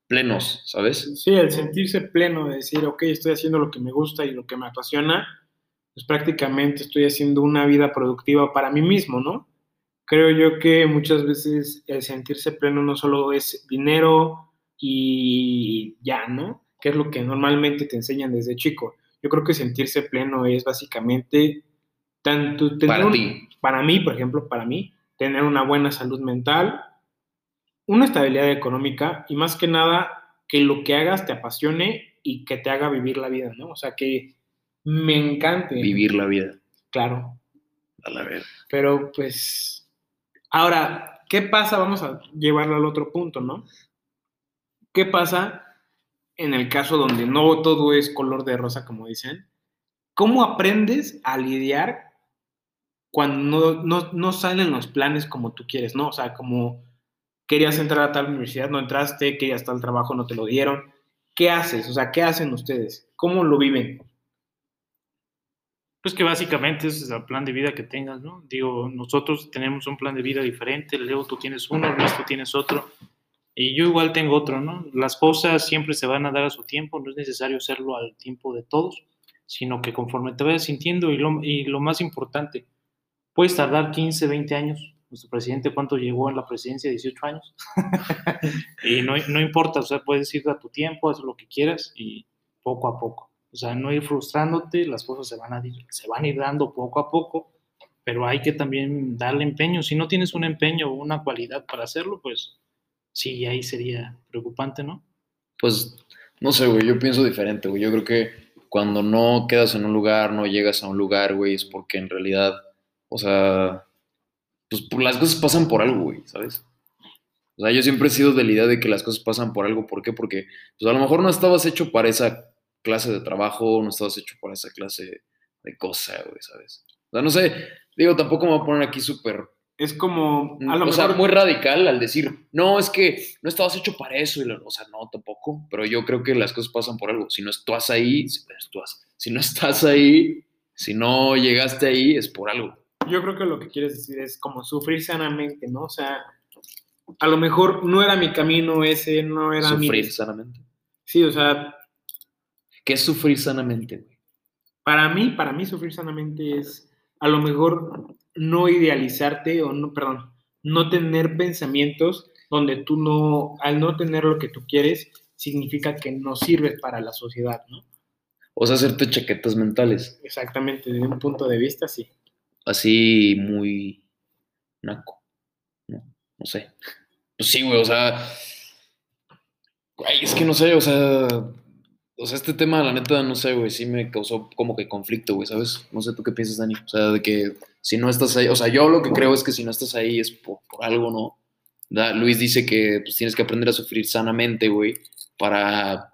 plenos, 0.07 0.61
¿sabes? 0.65 1.23
Sí, 1.23 1.33
el 1.33 1.51
sentirse 1.51 2.01
pleno, 2.01 2.47
de 2.47 2.57
decir, 2.57 2.85
ok, 2.85 3.03
estoy 3.03 3.31
haciendo 3.31 3.57
lo 3.57 3.71
que 3.71 3.79
me 3.79 3.91
gusta 3.91 4.25
y 4.25 4.31
lo 4.31 4.45
que 4.45 4.57
me 4.57 4.67
apasiona, 4.67 5.27
pues 5.99 6.05
prácticamente 6.07 6.83
estoy 6.83 7.03
haciendo 7.03 7.41
una 7.41 7.65
vida 7.65 7.91
productiva 7.91 8.53
para 8.53 8.71
mí 8.71 8.81
mismo, 8.81 9.19
¿no? 9.19 9.49
Creo 10.05 10.29
yo 10.31 10.57
que 10.57 10.85
muchas 10.85 11.25
veces 11.25 11.83
el 11.87 12.01
sentirse 12.01 12.53
pleno 12.53 12.81
no 12.81 12.95
solo 12.95 13.33
es 13.33 13.67
dinero 13.69 14.49
y 14.77 15.97
ya, 16.01 16.27
¿no? 16.27 16.63
Que 16.79 16.89
es 16.89 16.95
lo 16.95 17.11
que 17.11 17.21
normalmente 17.21 17.85
te 17.85 17.97
enseñan 17.97 18.31
desde 18.33 18.55
chico. 18.55 18.95
Yo 19.21 19.29
creo 19.29 19.43
que 19.43 19.53
sentirse 19.53 20.03
pleno 20.03 20.45
es 20.45 20.63
básicamente 20.63 21.65
tanto 22.21 22.77
tener 22.77 22.95
Para 22.95 23.05
un- 23.05 23.11
ti. 23.11 23.49
para 23.59 23.83
mí, 23.83 23.99
por 23.99 24.13
ejemplo, 24.13 24.47
para 24.47 24.65
mí, 24.65 24.93
tener 25.17 25.43
una 25.43 25.63
buena 25.63 25.91
salud 25.91 26.21
mental, 26.21 26.81
una 27.87 28.05
estabilidad 28.05 28.49
económica 28.49 29.25
y 29.27 29.35
más 29.35 29.57
que 29.57 29.67
nada 29.67 30.31
que 30.47 30.61
lo 30.61 30.81
que 30.85 30.95
hagas 30.95 31.25
te 31.25 31.33
apasione 31.33 32.15
y 32.23 32.45
que 32.45 32.55
te 32.55 32.69
haga 32.69 32.89
vivir 32.89 33.17
la 33.17 33.27
vida, 33.27 33.51
¿no? 33.57 33.71
O 33.71 33.75
sea, 33.75 33.95
que 33.97 34.35
me 34.83 35.15
encante. 35.15 35.75
Vivir 35.75 36.13
la 36.13 36.25
vida. 36.25 36.55
Claro, 36.91 37.37
A 38.03 38.09
la 38.09 38.23
vez. 38.23 38.45
pero 38.69 39.11
pues... 39.11 39.87
Ahora, 40.49 41.21
¿qué 41.29 41.43
pasa? 41.43 41.77
Vamos 41.77 42.01
a 42.01 42.19
llevarlo 42.35 42.75
al 42.75 42.85
otro 42.85 43.11
punto, 43.11 43.39
¿no? 43.39 43.65
¿Qué 44.91 45.05
pasa 45.05 45.63
en 46.35 46.53
el 46.55 46.69
caso 46.69 46.97
donde 46.97 47.27
no 47.27 47.61
todo 47.61 47.93
es 47.93 48.09
color 48.09 48.43
de 48.45 48.57
rosa, 48.57 48.85
como 48.85 49.05
dicen? 49.05 49.47
¿Cómo 50.15 50.43
aprendes 50.43 51.21
a 51.23 51.37
lidiar 51.37 52.09
cuando 53.11 53.75
no, 53.75 53.83
no, 53.83 54.11
no 54.13 54.31
salen 54.31 54.71
los 54.71 54.87
planes 54.87 55.25
como 55.25 55.53
tú 55.53 55.65
quieres, 55.67 55.95
¿no? 55.95 56.07
O 56.07 56.11
sea, 56.11 56.33
como 56.33 56.83
querías 57.45 57.77
entrar 57.79 58.09
a 58.09 58.11
tal 58.11 58.27
universidad, 58.27 58.69
no 58.69 58.79
entraste, 58.79 59.37
querías 59.37 59.63
tal 59.63 59.81
trabajo, 59.81 60.15
no 60.15 60.25
te 60.25 60.35
lo 60.35 60.45
dieron. 60.45 60.91
¿Qué 61.35 61.49
haces? 61.49 61.87
O 61.89 61.93
sea, 61.93 62.11
¿qué 62.11 62.23
hacen 62.23 62.53
ustedes? 62.53 63.07
¿Cómo 63.15 63.43
lo 63.43 63.57
viven? 63.57 64.03
Pues 66.01 66.15
que 66.15 66.23
básicamente 66.23 66.87
ese 66.87 67.03
es 67.03 67.11
el 67.11 67.25
plan 67.25 67.43
de 67.43 67.51
vida 67.51 67.73
que 67.73 67.83
tengas, 67.83 68.21
¿no? 68.21 68.43
Digo, 68.47 68.89
nosotros 68.89 69.51
tenemos 69.51 69.85
un 69.85 69.97
plan 69.97 70.15
de 70.15 70.21
vida 70.21 70.41
diferente, 70.41 70.97
Leo 70.97 71.25
tú 71.25 71.35
tienes 71.35 71.69
uno, 71.69 71.93
Luis 71.93 72.15
tú 72.15 72.23
tienes 72.25 72.55
otro, 72.55 72.89
y 73.53 73.75
yo 73.75 73.83
igual 73.83 74.13
tengo 74.13 74.35
otro, 74.35 74.61
¿no? 74.61 74.85
Las 74.93 75.17
cosas 75.17 75.67
siempre 75.67 75.93
se 75.93 76.07
van 76.07 76.25
a 76.25 76.31
dar 76.31 76.45
a 76.45 76.49
su 76.49 76.63
tiempo, 76.63 77.01
no 77.01 77.09
es 77.09 77.17
necesario 77.17 77.57
hacerlo 77.57 77.97
al 77.97 78.15
tiempo 78.15 78.53
de 78.53 78.63
todos, 78.63 79.03
sino 79.45 79.81
que 79.81 79.91
conforme 79.91 80.31
te 80.31 80.45
vayas 80.45 80.63
sintiendo, 80.63 81.11
y 81.11 81.17
lo, 81.17 81.43
y 81.43 81.65
lo 81.65 81.81
más 81.81 81.99
importante, 81.99 82.67
puedes 83.33 83.57
tardar 83.57 83.91
15, 83.91 84.27
20 84.27 84.55
años. 84.55 84.95
Nuestro 85.09 85.29
presidente, 85.29 85.73
¿cuánto 85.73 85.97
llegó 85.97 86.29
en 86.29 86.37
la 86.37 86.45
presidencia? 86.45 86.89
18 86.89 87.25
años. 87.25 87.55
y 88.83 89.01
no, 89.01 89.15
no 89.27 89.41
importa, 89.41 89.81
o 89.81 89.83
sea, 89.83 90.03
puedes 90.05 90.33
ir 90.33 90.47
a 90.47 90.57
tu 90.57 90.69
tiempo, 90.69 91.09
haz 91.09 91.19
lo 91.19 91.35
que 91.35 91.47
quieras 91.47 91.91
y 91.97 92.27
poco 92.63 92.87
a 92.87 92.97
poco. 92.97 93.28
O 93.51 93.55
sea, 93.55 93.73
no 93.75 93.91
ir 93.91 94.03
frustrándote, 94.03 94.85
las 94.85 95.03
cosas 95.03 95.27
se 95.27 95.37
van 95.37 95.53
a 95.53 95.65
ir, 95.65 95.85
se 95.89 96.07
van 96.07 96.23
a 96.23 96.27
ir 96.27 96.37
dando 96.37 96.73
poco 96.73 96.99
a 96.99 97.09
poco, 97.09 97.51
pero 98.03 98.27
hay 98.27 98.41
que 98.41 98.53
también 98.53 99.17
darle 99.17 99.43
empeño. 99.43 99.81
Si 99.81 99.95
no 99.95 100.07
tienes 100.07 100.33
un 100.33 100.43
empeño 100.43 100.89
o 100.89 100.93
una 100.93 101.23
cualidad 101.23 101.65
para 101.65 101.83
hacerlo, 101.83 102.21
pues 102.21 102.57
sí, 103.11 103.45
ahí 103.45 103.63
sería 103.63 104.17
preocupante, 104.29 104.83
¿no? 104.83 105.03
Pues, 105.59 105.97
no 106.39 106.51
sé, 106.51 106.67
güey, 106.67 106.85
yo 106.85 106.99
pienso 106.99 107.23
diferente, 107.23 107.67
güey. 107.67 107.81
Yo 107.81 107.91
creo 107.91 108.05
que 108.05 108.49
cuando 108.69 109.01
no 109.01 109.45
quedas 109.47 109.75
en 109.75 109.85
un 109.85 109.93
lugar, 109.93 110.31
no 110.31 110.45
llegas 110.45 110.83
a 110.83 110.87
un 110.87 110.97
lugar, 110.97 111.35
güey, 111.35 111.55
es 111.55 111.65
porque 111.65 111.97
en 111.97 112.09
realidad, 112.09 112.53
o 113.09 113.17
sea, 113.17 113.85
pues 114.69 114.87
las 114.99 115.17
cosas 115.17 115.41
pasan 115.41 115.67
por 115.67 115.81
algo, 115.81 116.03
güey, 116.03 116.21
¿sabes? 116.25 116.63
O 117.57 117.63
sea, 117.63 117.71
yo 117.71 117.81
siempre 117.81 118.07
he 118.07 118.11
sido 118.11 118.31
de 118.31 118.43
la 118.43 118.51
idea 118.51 118.67
de 118.67 118.79
que 118.79 118.87
las 118.87 119.03
cosas 119.03 119.21
pasan 119.21 119.51
por 119.51 119.65
algo. 119.65 119.85
¿Por 119.85 120.01
qué? 120.01 120.13
Porque, 120.13 120.47
pues 120.79 120.89
a 120.89 120.93
lo 120.93 120.99
mejor 120.99 121.21
no 121.21 121.29
estabas 121.29 121.65
hecho 121.65 121.91
para 121.91 122.07
esa 122.07 122.48
clase 122.81 123.11
de 123.11 123.21
trabajo, 123.21 123.81
no 123.83 123.89
estabas 123.89 124.17
hecho 124.17 124.35
para 124.41 124.53
esa 124.53 124.69
clase 124.71 125.21
de 125.63 125.77
cosa, 125.77 126.13
güey, 126.23 126.37
¿sabes? 126.41 126.85
O 127.11 127.17
sea, 127.17 127.21
no 127.21 127.29
sé, 127.29 127.53
digo, 127.95 128.15
tampoco 128.15 128.45
me 128.45 128.51
voy 128.53 128.61
a 128.61 128.65
poner 128.65 128.87
aquí 128.87 129.01
súper 129.01 129.49
Es 129.77 129.93
como, 129.93 130.57
a 130.69 130.75
lo 130.75 130.85
o 130.87 130.91
sea, 130.91 131.07
muy 131.09 131.27
radical 131.29 131.87
al 131.87 131.99
decir, 131.99 132.47
no, 132.51 132.79
es 132.79 132.89
que 132.89 133.25
no 133.41 133.49
estabas 133.49 133.75
hecho 133.75 133.95
para 133.97 134.15
eso. 134.17 134.41
Y 134.41 134.45
lo- 134.45 134.63
o 134.65 134.69
sea, 134.71 134.85
no, 134.91 135.09
tampoco. 135.11 135.67
Pero 135.71 135.85
yo 135.85 136.05
creo 136.05 136.21
que 136.23 136.35
las 136.35 136.53
cosas 136.53 136.71
pasan 136.71 136.97
por 136.97 137.09
algo. 137.09 137.29
Si 137.29 137.41
no 137.41 137.49
estás 137.49 137.89
ahí, 137.89 138.27
si, 138.29 138.41
si 139.17 139.31
no 139.31 139.39
estás 139.39 139.83
ahí, 139.83 140.43
si 140.73 140.93
no 140.93 141.35
llegaste 141.35 141.87
ahí, 141.87 142.15
es 142.15 142.27
por 142.29 142.49
algo. 142.49 142.77
yo 143.09 143.21
creo 143.21 143.37
que 143.37 143.45
lo 143.45 143.59
que 143.59 143.67
quieres 143.69 143.93
decir 143.95 144.19
es 144.21 144.37
como 144.39 144.63
sufrir 144.63 145.03
sanamente, 145.03 145.67
¿no? 145.67 145.83
O 145.83 145.89
sea, 145.89 146.17
a 147.19 147.27
lo 147.27 147.37
mejor 147.37 147.83
no 147.85 148.03
era 148.03 148.15
mi 148.15 148.31
camino 148.31 148.83
ese, 148.83 149.23
no 149.23 149.51
era 149.53 149.71
mi... 149.75 149.87
Sufrir 149.87 150.11
sanamente. 150.11 150.61
Sí, 151.05 151.23
o 151.23 151.31
sea, 151.31 151.75
¿Qué 152.83 152.93
es 152.93 153.01
sufrir 153.01 153.37
sanamente, 153.37 153.97
güey? 153.97 154.19
para 154.89 155.07
mí, 155.07 155.29
para 155.37 155.53
mí 155.53 155.67
sufrir 155.67 155.93
sanamente 155.93 156.57
es 156.57 156.91
a 157.19 157.27
lo 157.27 157.39
mejor 157.43 158.15
no 158.33 158.67
idealizarte 158.67 159.61
o 159.61 159.71
no, 159.71 159.93
perdón, 159.93 160.33
no 160.63 160.89
tener 160.89 161.37
pensamientos 161.37 162.31
donde 162.49 162.77
tú 162.77 162.97
no, 162.97 163.55
al 163.61 163.79
no 163.79 163.95
tener 163.95 164.23
lo 164.23 164.39
que 164.39 164.49
tú 164.49 164.65
quieres, 164.67 165.11
significa 165.35 165.95
que 165.95 166.11
no 166.11 166.35
sirves 166.35 166.81
para 166.81 167.01
la 167.01 167.11
sociedad, 167.11 167.61
¿no? 167.69 167.85
O 168.55 168.65
sea, 168.65 168.77
hacerte 168.77 169.07
chaquetas 169.07 169.55
mentales. 169.55 170.19
Exactamente, 170.23 170.91
desde 170.91 171.05
un 171.05 171.19
punto 171.19 171.47
de 171.47 171.59
vista, 171.59 171.87
sí. 171.87 172.09
Así 172.65 173.35
muy 173.39 174.03
naco. 174.81 175.21
No, 175.87 176.03
no 176.35 176.45
sé. 176.47 176.71
Pues 177.37 177.51
sí, 177.51 177.61
güey, 177.61 177.79
o 177.79 177.85
sea. 177.85 178.27
Güey, 179.95 180.23
es 180.23 180.33
que 180.33 180.45
no 180.45 180.55
sé, 180.55 180.73
o 180.73 180.81
sea. 180.81 181.27
O 182.21 182.25
sea, 182.25 182.35
este 182.35 182.53
tema, 182.53 182.83
la 182.83 182.91
neta, 182.91 183.23
no 183.23 183.33
sé, 183.33 183.53
güey, 183.53 183.69
sí 183.69 183.85
me 183.85 184.11
causó 184.11 184.49
como 184.57 184.75
que 184.75 184.89
conflicto, 184.89 185.35
güey, 185.35 185.47
¿sabes? 185.47 185.87
No 185.93 186.01
sé 186.01 186.13
tú 186.13 186.21
qué 186.21 186.33
piensas, 186.33 186.57
Dani. 186.57 186.73
O 186.73 186.87
sea, 186.87 187.11
de 187.11 187.21
que 187.21 187.53
si 187.79 187.97
no 187.97 188.09
estás 188.09 188.35
ahí, 188.35 188.49
o 188.49 188.57
sea, 188.57 188.67
yo 188.67 188.89
lo 188.89 189.01
que 189.01 189.11
creo 189.11 189.33
es 189.33 189.41
que 189.41 189.53
si 189.53 189.63
no 189.63 189.71
estás 189.71 189.95
ahí 189.95 190.19
es 190.19 190.29
por, 190.29 190.59
algo, 190.81 191.11
¿no? 191.11 192.13
Luis 192.15 192.37
dice 192.37 192.65
que 192.65 192.99
pues 193.03 193.15
tienes 193.15 193.37
que 193.37 193.43
aprender 193.43 193.69
a 193.69 193.73
sufrir 193.73 194.05
sanamente, 194.05 194.67
güey, 194.67 194.95
para 195.37 196.13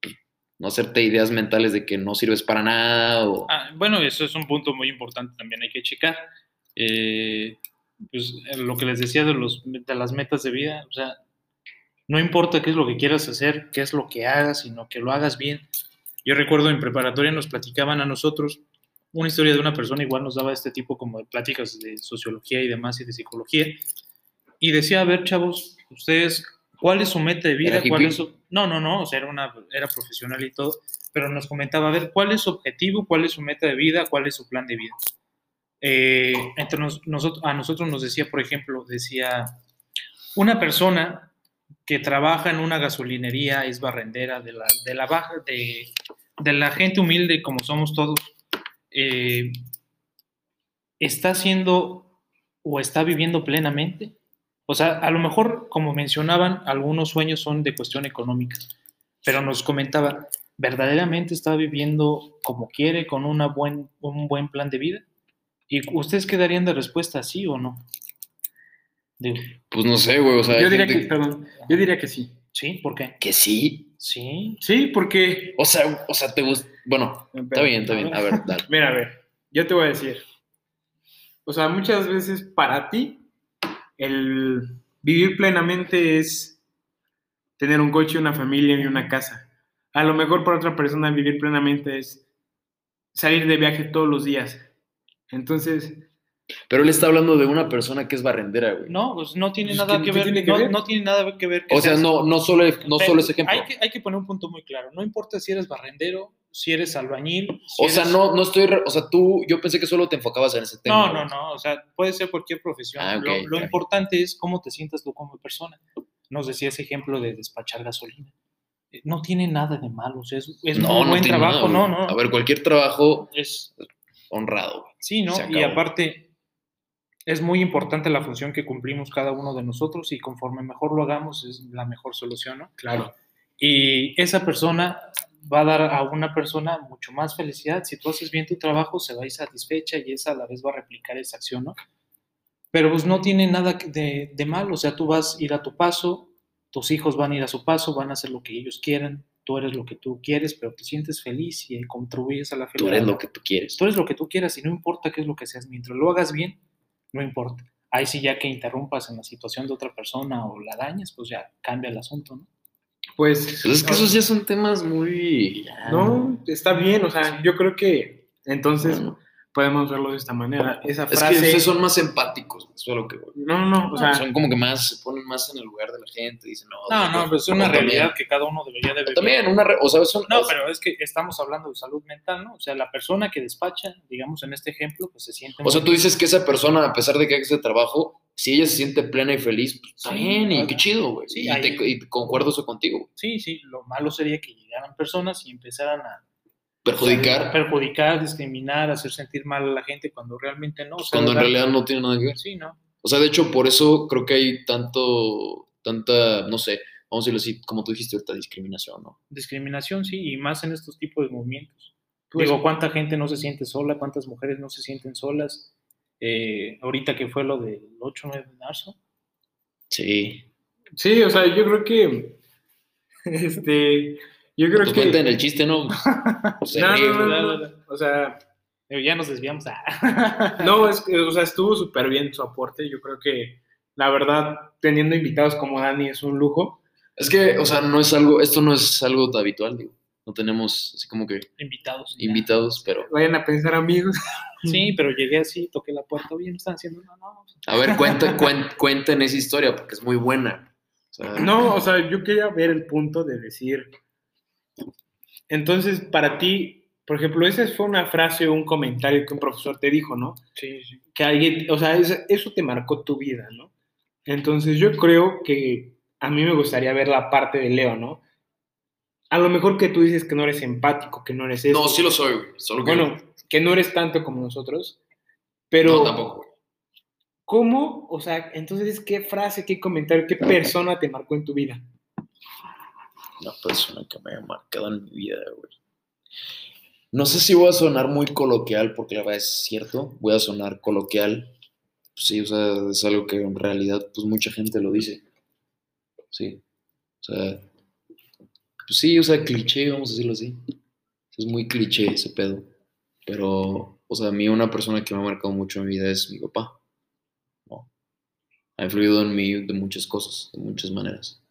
pues, 0.00 0.14
no 0.60 0.68
hacerte 0.68 1.02
ideas 1.02 1.32
mentales 1.32 1.72
de 1.72 1.84
que 1.86 1.98
no 1.98 2.14
sirves 2.14 2.44
para 2.44 2.62
nada 2.62 3.28
o... 3.28 3.46
Ah, 3.50 3.72
bueno, 3.74 4.00
eso 4.00 4.24
es 4.24 4.36
un 4.36 4.46
punto 4.46 4.72
muy 4.74 4.88
importante 4.88 5.34
también, 5.36 5.60
hay 5.60 5.70
que 5.70 5.82
checar. 5.82 6.16
Eh, 6.76 7.58
pues 8.12 8.32
lo 8.58 8.76
que 8.76 8.86
les 8.86 9.00
decía 9.00 9.24
de, 9.24 9.34
los, 9.34 9.62
de 9.64 9.94
las 9.96 10.12
metas 10.12 10.44
de 10.44 10.52
vida, 10.52 10.86
o 10.88 10.92
sea, 10.92 11.16
no 12.08 12.18
importa 12.18 12.62
qué 12.62 12.70
es 12.70 12.76
lo 12.76 12.86
que 12.86 12.96
quieras 12.96 13.28
hacer, 13.28 13.70
qué 13.72 13.80
es 13.82 13.92
lo 13.92 14.08
que 14.08 14.26
hagas, 14.26 14.60
sino 14.62 14.88
que 14.88 14.98
lo 14.98 15.12
hagas 15.12 15.38
bien. 15.38 15.68
Yo 16.24 16.34
recuerdo 16.34 16.70
en 16.70 16.80
preparatoria 16.80 17.32
nos 17.32 17.46
platicaban 17.48 18.00
a 18.00 18.06
nosotros 18.06 18.60
una 19.12 19.28
historia 19.28 19.52
de 19.54 19.60
una 19.60 19.74
persona, 19.74 20.02
igual 20.02 20.22
nos 20.24 20.34
daba 20.36 20.52
este 20.52 20.70
tipo 20.70 20.96
como 20.96 21.18
de 21.18 21.24
pláticas 21.26 21.78
de 21.80 21.98
sociología 21.98 22.62
y 22.62 22.68
demás 22.68 23.00
y 23.00 23.04
de 23.04 23.12
psicología, 23.12 23.66
y 24.58 24.70
decía, 24.70 25.00
a 25.00 25.04
ver, 25.04 25.24
chavos, 25.24 25.76
ustedes, 25.90 26.46
¿cuál 26.80 27.02
es 27.02 27.10
su 27.10 27.18
meta 27.18 27.48
de 27.48 27.54
vida? 27.56 27.76
¿Era 27.76 27.88
¿Cuál 27.88 28.02
es 28.06 28.16
su... 28.16 28.36
No, 28.50 28.66
no, 28.66 28.80
no, 28.80 29.02
o 29.02 29.06
sea, 29.06 29.18
era, 29.18 29.28
una, 29.28 29.52
era 29.72 29.86
profesional 29.88 30.42
y 30.42 30.52
todo, 30.52 30.72
pero 31.12 31.28
nos 31.28 31.46
comentaba, 31.46 31.88
a 31.88 31.92
ver, 31.92 32.10
¿cuál 32.14 32.32
es 32.32 32.42
su 32.42 32.50
objetivo? 32.50 33.06
¿Cuál 33.06 33.24
es 33.24 33.32
su 33.32 33.42
meta 33.42 33.66
de 33.66 33.74
vida? 33.74 34.06
¿Cuál 34.08 34.26
es 34.26 34.34
su 34.36 34.48
plan 34.48 34.66
de 34.66 34.76
vida? 34.76 34.94
Eh, 35.80 36.32
entre 36.56 36.78
nos- 36.78 37.06
nosotros, 37.06 37.42
a 37.44 37.52
nosotros 37.52 37.88
nos 37.88 38.02
decía, 38.02 38.30
por 38.30 38.40
ejemplo, 38.40 38.84
decía, 38.88 39.46
una 40.36 40.60
persona 40.60 41.31
que 41.86 41.98
trabaja 41.98 42.50
en 42.50 42.58
una 42.58 42.78
gasolinería 42.78 43.64
es 43.64 43.80
barrendera 43.80 44.40
de 44.40 44.52
la, 44.52 44.66
de 44.84 44.94
la 44.94 45.06
baja, 45.06 45.34
de, 45.46 45.92
de 46.40 46.52
la 46.52 46.70
gente 46.70 47.00
humilde 47.00 47.42
como 47.42 47.60
somos 47.60 47.94
todos, 47.94 48.18
eh, 48.90 49.52
está 50.98 51.30
haciendo 51.30 52.06
o 52.62 52.80
está 52.80 53.02
viviendo 53.02 53.44
plenamente. 53.44 54.12
O 54.66 54.74
sea, 54.74 54.98
a 54.98 55.10
lo 55.10 55.18
mejor, 55.18 55.68
como 55.68 55.92
mencionaban, 55.92 56.62
algunos 56.66 57.10
sueños 57.10 57.40
son 57.40 57.62
de 57.62 57.74
cuestión 57.74 58.06
económica, 58.06 58.56
pero 59.24 59.42
nos 59.42 59.62
comentaba, 59.62 60.28
¿verdaderamente 60.56 61.34
está 61.34 61.56
viviendo 61.56 62.38
como 62.44 62.68
quiere, 62.68 63.06
con 63.06 63.24
una 63.24 63.48
buen, 63.48 63.88
un 64.00 64.28
buen 64.28 64.48
plan 64.48 64.70
de 64.70 64.78
vida? 64.78 65.00
¿Y 65.68 65.80
ustedes 65.96 66.26
qué 66.26 66.36
darían 66.36 66.64
de 66.64 66.74
respuesta, 66.74 67.22
sí 67.22 67.46
o 67.46 67.58
no? 67.58 67.84
Digo, 69.22 69.36
Pues 69.68 69.86
no 69.86 69.96
sé, 69.96 70.18
güey, 70.18 70.38
o 70.38 70.44
sea... 70.44 70.60
Yo 70.60 70.68
diría 70.68 70.86
gente 70.86 71.02
que, 71.02 71.08
perdón, 71.08 71.46
yo 71.68 71.76
diría 71.76 71.98
que 71.98 72.08
sí. 72.08 72.30
¿Sí? 72.50 72.80
¿Por 72.82 72.94
qué? 72.94 73.16
que 73.18 73.32
sí. 73.32 73.94
Sí. 73.96 74.56
Sí, 74.60 74.88
porque... 74.88 75.54
O 75.56 75.64
sea, 75.64 76.04
o 76.08 76.14
sea, 76.14 76.34
te 76.34 76.42
gusta... 76.42 76.68
Bueno, 76.84 77.30
está 77.32 77.62
bien, 77.62 77.82
está 77.82 77.94
bien. 77.94 78.14
A 78.14 78.20
ver, 78.20 78.42
dale. 78.44 78.64
Mira, 78.68 78.88
a 78.88 78.92
ver, 78.92 79.24
yo 79.50 79.66
te 79.66 79.74
voy 79.74 79.84
a 79.84 79.88
decir. 79.88 80.18
O 81.44 81.52
sea, 81.52 81.68
muchas 81.68 82.08
veces 82.08 82.42
para 82.42 82.90
ti 82.90 83.30
el 83.96 84.76
vivir 85.02 85.36
plenamente 85.36 86.18
es 86.18 86.60
tener 87.56 87.80
un 87.80 87.92
coche, 87.92 88.18
una 88.18 88.32
familia 88.32 88.76
y 88.76 88.86
una 88.86 89.08
casa. 89.08 89.48
A 89.92 90.02
lo 90.02 90.14
mejor 90.14 90.42
para 90.42 90.56
otra 90.56 90.74
persona 90.74 91.12
vivir 91.12 91.38
plenamente 91.38 91.98
es 91.98 92.26
salir 93.12 93.46
de 93.46 93.56
viaje 93.56 93.84
todos 93.84 94.08
los 94.08 94.24
días. 94.24 94.60
Entonces, 95.30 95.96
Pero 96.68 96.82
él 96.82 96.88
está 96.88 97.06
hablando 97.06 97.36
de 97.36 97.46
una 97.46 97.68
persona 97.68 98.08
que 98.08 98.16
es 98.16 98.22
barrendera, 98.22 98.72
güey. 98.74 98.90
No, 98.90 99.14
pues 99.14 99.36
no 99.36 99.52
tiene 99.52 99.70
Pues, 99.74 99.78
nada 99.78 99.98
¿qué- 99.98 100.04
que 100.04 100.12
ver. 100.12 100.22
tiene 100.24 100.44
que 100.44 100.50
no, 100.50 100.58
ver? 100.58 100.70
no 100.70 100.84
tiene 100.84 101.04
nada 101.04 101.36
que 101.38 101.46
ver. 101.46 101.66
que 101.66 101.74
O 101.76 101.80
sea, 101.80 101.92
seas- 101.92 102.02
no, 102.02 102.22
no 102.24 102.38
solo, 102.38 102.64
no 102.86 102.98
solo 102.98 103.20
ese 103.20 103.32
ejemplo. 103.32 103.54
Hay 103.54 103.64
que, 103.66 103.78
hay 103.80 103.90
que 103.90 104.00
poner 104.00 104.18
un 104.18 104.26
punto 104.26 104.48
muy 104.50 104.62
claro. 104.64 104.90
No 104.92 105.02
importa 105.02 105.38
si 105.40 105.52
eres 105.52 105.68
barrendero, 105.68 106.32
si 106.50 106.72
eres 106.72 106.94
albañil. 106.96 107.60
si 107.66 107.84
O 107.84 107.88
sea, 107.88 108.02
eres- 108.02 108.12
no, 108.12 108.34
no 108.34 108.42
estoy... 108.42 108.66
re- 108.66 108.82
O 108.86 108.90
sea, 108.90 109.08
tú... 109.10 109.42
Yo 109.48 109.60
pensé 109.60 109.80
que 109.80 109.86
solo 109.86 110.08
te 110.08 110.16
enfocabas 110.16 110.54
en 110.54 110.64
ese 110.64 110.78
tema. 110.82 111.06
No, 111.06 111.12
no, 111.12 111.24
no. 111.26 111.52
O 111.52 111.58
sea, 111.58 111.82
puede 111.96 112.12
ser 112.12 112.30
cualquier 112.30 112.60
profesión. 112.62 113.02
Ah, 113.04 113.16
ok, 113.18 113.24
lo 113.24 113.48
lo 113.48 113.56
ok. 113.58 113.62
importante 113.64 114.22
es 114.22 114.36
cómo 114.38 114.60
te 114.60 114.70
sientas 114.70 115.02
tú 115.02 115.12
como 115.14 115.36
persona. 115.38 115.80
Nos 116.30 116.46
decía 116.46 116.68
ese 116.68 116.82
ejemplo 116.82 117.20
de 117.20 117.34
despachar 117.34 117.82
gasolina. 117.84 118.32
Eh, 118.90 119.00
No 119.04 119.22
tiene 119.22 119.48
nada 119.48 119.78
de 119.78 119.88
malo. 119.88 120.20
O 120.20 120.24
sea, 120.24 120.38
es, 120.38 120.58
es 120.62 120.78
No, 120.78 121.04
no 121.04 121.10
buen 121.10 121.22
trabajo. 121.22 121.68
nada, 121.68 121.88
no, 121.88 121.88
no. 121.88 122.08
A 122.08 122.14
ver, 122.14 122.28
cualquier 122.30 122.62
trabajo 122.62 123.30
Es, 123.34 123.74
honrado. 124.30 124.84
Sí, 124.98 125.22
¿no? 125.22 125.34
Y 125.50 125.62
aparte, 125.62 126.31
es 127.24 127.40
muy 127.40 127.60
importante 127.60 128.10
la 128.10 128.22
función 128.22 128.52
que 128.52 128.64
cumplimos 128.64 129.10
cada 129.10 129.32
uno 129.32 129.54
de 129.54 129.62
nosotros 129.62 130.12
y 130.12 130.18
conforme 130.18 130.62
mejor 130.62 130.94
lo 130.94 131.02
hagamos 131.04 131.44
es 131.44 131.60
la 131.70 131.84
mejor 131.84 132.14
solución, 132.14 132.58
¿no? 132.58 132.70
claro. 132.76 133.14
Y 133.64 134.20
esa 134.20 134.44
persona 134.44 134.98
va 135.52 135.60
a 135.60 135.64
dar 135.64 135.82
a 135.82 136.02
una 136.02 136.34
persona 136.34 136.80
mucho 136.88 137.12
más 137.12 137.36
felicidad. 137.36 137.84
Si 137.84 137.96
tú 137.96 138.08
haces 138.10 138.30
bien 138.30 138.44
tu 138.44 138.56
trabajo, 138.56 138.98
se 138.98 139.14
va 139.14 139.22
a 139.22 139.26
ir 139.26 139.30
satisfecha 139.30 139.98
y 139.98 140.12
esa 140.12 140.32
a 140.32 140.34
la 140.34 140.46
vez 140.46 140.62
va 140.64 140.70
a 140.70 140.76
replicar 140.76 141.16
esa 141.16 141.36
acción, 141.36 141.64
¿no? 141.64 141.74
Pero 142.72 142.90
pues 142.90 143.04
no 143.04 143.20
tiene 143.20 143.46
nada 143.46 143.74
de, 143.74 144.32
de 144.34 144.46
mal, 144.46 144.72
o 144.72 144.76
sea, 144.76 144.96
tú 144.96 145.06
vas 145.06 145.36
a 145.38 145.44
ir 145.44 145.52
a 145.54 145.62
tu 145.62 145.76
paso, 145.76 146.30
tus 146.70 146.90
hijos 146.90 147.16
van 147.16 147.32
a 147.32 147.36
ir 147.36 147.42
a 147.44 147.48
su 147.48 147.64
paso, 147.64 147.94
van 147.94 148.10
a 148.10 148.14
hacer 148.14 148.30
lo 148.30 148.42
que 148.42 148.58
ellos 148.58 148.80
quieran, 148.82 149.24
tú 149.44 149.58
eres 149.58 149.76
lo 149.76 149.84
que 149.84 149.94
tú 149.96 150.20
quieres, 150.22 150.54
pero 150.54 150.74
te 150.74 150.82
sientes 150.82 151.22
feliz 151.22 151.70
y 151.70 151.80
contribuyes 151.84 152.52
a 152.52 152.56
la 152.56 152.66
Tú 152.66 152.72
felicidad. 152.72 152.96
eres 152.96 153.06
lo 153.06 153.18
que 153.18 153.28
tú 153.28 153.40
quieres. 153.44 153.76
Tú 153.76 153.84
eres 153.84 153.96
lo 153.96 154.04
que 154.06 154.14
tú 154.14 154.28
quieras 154.28 154.56
y 154.58 154.62
no 154.62 154.70
importa 154.70 155.12
qué 155.12 155.20
es 155.20 155.26
lo 155.26 155.36
que 155.36 155.46
seas, 155.46 155.68
mientras 155.68 155.96
lo 155.96 156.10
hagas 156.10 156.32
bien, 156.32 156.58
no 157.12 157.22
importa. 157.22 157.64
Ahí 157.90 158.06
sí 158.06 158.20
ya 158.20 158.38
que 158.38 158.48
interrumpas 158.48 159.10
en 159.10 159.16
la 159.16 159.22
situación 159.22 159.66
de 159.66 159.74
otra 159.74 159.94
persona 159.94 160.46
o 160.46 160.58
la 160.60 160.76
dañas, 160.76 161.12
pues 161.12 161.28
ya 161.28 161.50
cambia 161.60 161.90
el 161.90 161.98
asunto, 161.98 162.36
¿no? 162.36 162.46
Pues, 163.16 163.60
Pues 163.62 163.64
es 163.64 163.82
que 163.82 163.92
esos 163.92 164.12
ya 164.12 164.22
son 164.22 164.46
temas 164.46 164.82
muy... 164.82 165.64
ya, 165.64 165.90
no, 165.90 166.42
está 166.46 166.72
bien, 166.72 167.04
o 167.04 167.10
sea, 167.10 167.42
yo 167.42 167.54
creo 167.56 167.76
que 167.76 168.28
entonces. 168.44 169.00
Podemos 169.54 169.90
verlo 169.90 170.10
de 170.12 170.16
esta 170.16 170.32
manera. 170.32 170.80
Esa 170.84 171.04
Es 171.04 171.10
que 171.10 171.16
frase... 171.16 171.34
ustedes 171.34 171.62
son 171.62 171.80
más 171.80 171.98
empáticos, 171.98 172.68
eso 172.74 172.90
es 172.92 172.96
lo 172.96 173.06
que 173.08 173.16
voy. 173.18 173.32
No, 173.36 173.66
no, 173.66 173.92
o 173.92 173.96
sea, 173.96 174.14
son 174.14 174.32
como 174.32 174.48
que 174.48 174.56
más, 174.56 174.88
se 174.88 175.02
ponen 175.04 175.24
más 175.26 175.50
en 175.52 175.58
el 175.58 175.64
lugar 175.64 175.90
de 175.92 175.98
la 176.00 176.06
gente, 176.12 176.48
dicen, 176.48 176.68
no, 176.70 176.78
No, 176.96 177.10
no, 177.24 177.28
pues 177.28 177.42
es 177.42 177.48
una 177.48 177.64
también- 177.64 177.84
realidad 177.84 178.14
que 178.16 178.26
cada 178.26 178.44
uno 178.44 178.62
debería 178.64 178.94
de 178.94 179.00
vivir. 179.02 179.14
También, 179.14 179.46
una, 179.48 179.64
re- 179.64 179.76
o 179.80 179.88
sea, 179.88 180.04
son, 180.04 180.24
No, 180.30 180.40
pero 180.48 180.68
es 180.68 180.80
que 180.80 180.96
estamos 181.00 181.38
hablando 181.40 181.68
de 181.68 181.74
salud 181.74 182.02
mental, 182.04 182.44
¿no? 182.44 182.54
O 182.54 182.60
sea, 182.60 182.74
la 182.74 182.90
persona 182.90 183.30
que 183.30 183.40
despacha, 183.42 183.94
digamos 184.08 184.42
en 184.42 184.52
este 184.54 184.70
ejemplo, 184.70 185.08
pues 185.12 185.24
se 185.24 185.32
siente... 185.32 185.62
o 185.64 185.70
sea, 185.70 185.82
tú 185.84 185.90
dices 185.92 186.16
que 186.16 186.24
esa 186.24 186.44
persona, 186.46 186.84
a 186.86 186.92
pesar 186.92 187.16
de 187.18 187.28
que 187.28 187.34
haga 187.34 187.42
ese 187.42 187.58
trabajo, 187.58 188.20
si 188.34 188.54
ella 188.54 188.66
se 188.66 188.76
siente 188.76 189.02
plena 189.02 189.34
y 189.34 189.38
feliz, 189.38 189.78
pues 189.80 189.92
Sí, 189.96 190.14
bien, 190.14 190.50
y 190.50 190.66
qué 190.66 190.76
chido, 190.76 191.12
güey. 191.12 191.28
Sí, 191.28 191.42
y, 191.42 191.48
ahí- 191.50 191.60
te, 191.60 191.88
y 191.88 191.98
concuerdo 192.08 192.48
eso 192.50 192.64
contigo, 192.64 192.98
güey. 193.00 193.10
Sí, 193.14 193.38
sí, 193.38 193.60
lo 193.64 193.82
malo 193.84 194.10
sería 194.10 194.40
que 194.40 194.54
llegaran 194.54 194.96
personas 194.96 195.44
y 195.46 195.50
empezaran 195.50 196.00
a 196.00 196.24
Perjudicar, 196.82 197.52
perjudicar, 197.52 198.20
discriminar, 198.20 198.90
hacer 198.90 199.12
sentir 199.12 199.44
mal 199.44 199.62
a 199.62 199.72
la 199.72 199.84
gente 199.84 200.10
cuando 200.10 200.36
realmente 200.38 200.84
no. 200.84 200.96
O 200.96 200.98
sea, 201.04 201.18
cuando 201.18 201.32
en 201.32 201.38
realidad 201.38 201.68
no 201.68 201.84
tiene 201.84 202.02
nada 202.02 202.18
que 202.18 202.26
ver. 202.26 202.38
Sí, 202.38 202.56
¿no? 202.56 202.76
O 203.02 203.08
sea, 203.08 203.18
de 203.18 203.26
hecho, 203.26 203.50
por 203.50 203.66
eso 203.66 204.06
creo 204.08 204.26
que 204.26 204.34
hay 204.34 204.64
tanto, 204.64 205.68
tanta, 205.82 206.46
no 206.48 206.58
sé, 206.58 206.80
vamos 207.10 207.24
a 207.24 207.30
decirlo 207.30 207.36
así, 207.38 207.60
como 207.62 207.84
tú 207.84 207.92
dijiste, 207.92 208.16
esta 208.16 208.34
discriminación, 208.34 209.02
¿no? 209.02 209.20
Discriminación, 209.28 210.04
sí, 210.04 210.32
y 210.32 210.36
más 210.36 210.64
en 210.64 210.72
estos 210.72 210.98
tipos 210.98 211.24
de 211.26 211.30
movimientos. 211.30 211.94
Pues- 212.30 212.48
Digo, 212.48 212.62
¿cuánta 212.62 212.90
gente 212.90 213.16
no 213.16 213.28
se 213.28 213.36
siente 213.36 213.64
sola? 213.64 213.98
¿Cuántas 213.98 214.26
mujeres 214.26 214.58
no 214.58 214.68
se 214.70 214.82
sienten 214.82 215.14
solas? 215.14 215.76
Eh, 216.18 216.78
ahorita 216.80 217.16
que 217.16 217.28
fue 217.28 217.44
lo 217.44 217.58
del 217.58 217.82
8 218.00 218.28
9 218.28 218.46
de 218.48 218.56
marzo. 218.56 218.96
Sí. 219.88 220.44
sí, 220.94 221.22
o 221.22 221.28
sea, 221.28 221.44
yo 221.54 221.64
creo 221.64 221.84
que, 221.84 222.38
este, 223.24 224.18
yo 224.56 224.66
creo 224.66 224.78
Pues 224.80 224.92
que... 224.92 225.00
cuenten 225.00 225.26
el 225.26 225.36
chiste, 225.38 225.66
¿no? 225.66 225.88
O 226.60 226.66
sea, 226.66 226.96
No, 226.96 226.96
no, 226.96 227.26
no, 227.26 227.42
no, 227.42 227.58
no, 227.58 227.74
O 227.88 227.96
sea, 227.96 228.38
Eh, 228.88 229.02
Ya 229.02 229.14
nos 229.14 229.28
desviamos. 229.28 229.64
ah. 229.66 230.56
no, 230.64 230.88
es 230.88 231.00
que, 231.00 231.18
o 231.18 231.30
sea, 231.30 231.42
estuvo 231.44 231.74
súper 231.76 232.08
bien 232.08 232.32
su 232.34 232.42
aporte. 232.42 232.88
Yo 232.90 233.00
creo 233.00 233.18
que, 233.18 233.60
la 233.96 234.10
verdad, 234.10 234.56
teniendo 234.80 235.16
invitados 235.16 235.54
como 235.56 235.80
Dani 235.80 236.08
es 236.10 236.22
un 236.22 236.38
lujo. 236.38 236.82
Es 237.16 237.28
que, 237.30 237.58
o 237.58 237.64
sea, 237.66 237.80
no 237.82 238.00
es 238.00 238.12
algo, 238.14 238.40
esto 238.40 238.60
no 238.60 238.72
es 238.74 239.02
algo 239.02 239.30
habitual, 239.36 239.76
digo. 239.76 239.92
No 240.24 240.32
tenemos 240.32 240.92
así 240.94 241.08
como 241.08 241.26
que 241.26 241.40
Invitados. 241.58 242.16
ya. 242.18 242.24
invitados, 242.26 242.82
pero. 242.86 243.06
Vayan 243.10 243.34
a 243.34 243.44
pensar, 243.44 243.74
amigos. 243.74 244.16
Sí, 244.64 244.92
pero 244.96 245.10
llegué 245.10 245.38
así, 245.38 245.68
toqué 245.72 245.90
la 245.92 246.04
puerta. 246.04 246.28
Oye, 246.36 246.48
me 246.48 246.56
están 246.56 246.74
haciendo. 246.74 247.02
No, 247.02 247.16
no. 247.16 247.44
A 247.66 247.76
ver, 247.76 247.96
cuenta, 247.96 248.36
cuen- 248.36 248.68
cuenten 248.76 249.20
esa 249.20 249.36
historia, 249.36 249.74
porque 249.74 249.94
es 249.96 250.02
muy 250.04 250.14
buena. 250.14 250.72
O 251.10 251.12
sea, 251.12 251.32
No, 251.40 251.74
o 251.74 251.80
sea, 251.80 252.08
yo 252.08 252.22
quería 252.22 252.46
ver 252.46 252.70
el 252.70 252.86
punto 252.86 253.24
de 253.24 253.40
decir. 253.40 253.90
Entonces, 255.48 256.00
para 256.00 256.38
ti, 256.38 256.88
por 257.06 257.16
ejemplo, 257.16 257.46
esa 257.46 257.66
fue 257.68 257.86
una 257.86 258.06
frase 258.06 258.46
o 258.48 258.52
un 258.52 258.64
comentario 258.64 259.24
que 259.26 259.34
un 259.34 259.40
profesor 259.40 259.78
te 259.78 259.90
dijo, 259.90 260.16
¿no? 260.16 260.34
Sí, 260.54 260.82
sí. 260.84 261.00
que 261.14 261.24
alguien, 261.24 261.70
o 261.70 261.76
sea, 261.78 261.96
es- 261.96 262.24
eso 262.28 262.52
te 262.54 262.62
marcó 262.62 263.02
tu 263.02 263.18
vida, 263.18 263.46
¿no? 263.52 263.70
Entonces 264.24 264.78
yo 264.78 264.96
creo 264.96 265.42
que 265.44 265.92
a 266.20 266.30
mí 266.30 266.42
me 266.44 266.54
gustaría 266.54 266.92
ver 266.94 267.08
la 267.08 267.28
parte 267.28 267.58
de 267.58 267.68
Leo, 267.70 267.96
¿no? 267.96 268.22
A 269.30 269.38
lo 269.38 269.48
mejor 269.50 269.76
que 269.78 269.88
tú 269.88 270.02
dices 270.02 270.24
que 270.24 270.34
no 270.34 270.42
eres 270.44 270.62
empático, 270.62 271.22
que 271.24 271.34
no 271.34 271.44
eres 271.46 271.64
esto. 271.64 271.80
No, 271.80 271.88
sí 271.88 272.02
lo 272.02 272.10
soy, 272.10 272.34
güey. 272.34 272.46
Solo 272.56 272.84
que. 272.84 272.94
Bueno, 272.94 273.16
que 273.48 273.60
no 273.60 273.72
eres 273.72 273.92
tanto 273.92 274.22
como 274.24 274.40
nosotros. 274.42 275.00
Pero, 275.68 275.96
no, 275.96 276.02
tampoco, 276.04 276.36
güey. 276.36 276.48
¿cómo? 277.44 278.06
O 278.10 278.20
sea, 278.20 278.50
entonces, 278.54 279.00
¿qué 279.00 279.20
frase, 279.22 279.64
qué 279.66 279.80
comentario, 279.80 280.26
qué 280.26 280.36
persona 280.36 280.98
te 280.98 281.08
marcó 281.08 281.34
en 281.34 281.44
tu 281.44 281.52
vida? 281.54 281.82
Una 283.42 283.52
persona 283.60 284.06
que 284.08 284.20
me 284.20 284.30
haya 284.30 284.46
marcado 284.46 284.86
en 284.86 285.04
mi 285.04 285.10
vida. 285.10 285.36
No 287.10 287.26
sé 287.26 287.40
si 287.40 287.54
voy 287.54 287.68
a 287.68 287.72
sonar 287.72 288.06
muy 288.06 288.26
coloquial, 288.26 288.94
porque 288.94 289.16
la 289.16 289.22
verdad 289.22 289.38
es 289.38 289.64
cierto, 289.64 290.16
voy 290.20 290.34
a 290.34 290.38
sonar 290.38 290.80
coloquial. 290.80 291.52
Pues 292.14 292.26
sí, 292.26 292.40
o 292.40 292.46
sea, 292.46 292.90
es 292.90 293.04
algo 293.04 293.26
que 293.26 293.36
en 293.36 293.56
realidad, 293.56 294.06
pues 294.14 294.26
mucha 294.26 294.52
gente 294.52 294.80
lo 294.80 294.92
dice. 294.92 295.24
Sí. 296.30 296.62
O 297.20 297.24
sea, 297.24 297.60
pues 298.86 298.98
sí, 298.98 299.18
o 299.18 299.22
sea, 299.24 299.42
cliché, 299.44 299.90
vamos 299.90 300.10
a 300.10 300.12
decirlo 300.12 300.32
así. 300.32 300.54
Es 301.36 301.44
muy 301.44 301.66
cliché 301.66 302.12
ese 302.12 302.30
pedo. 302.30 302.62
Pero, 303.26 303.98
o 304.06 304.14
sea, 304.14 304.28
a 304.28 304.32
mí 304.32 304.48
una 304.48 304.70
persona 304.70 305.04
que 305.04 305.14
me 305.14 305.20
ha 305.20 305.24
marcado 305.24 305.52
mucho 305.52 305.80
en 305.80 305.86
mi 305.86 305.96
vida 305.96 306.10
es 306.10 306.30
mi 306.30 306.38
papá. 306.38 306.78
Ha 308.78 308.84
influido 308.84 309.20
en 309.22 309.34
mí 309.34 309.52
de 309.66 309.74
muchas 309.74 310.06
cosas, 310.06 310.50
de 310.52 310.60
muchas 310.60 310.90
maneras. 310.90 311.41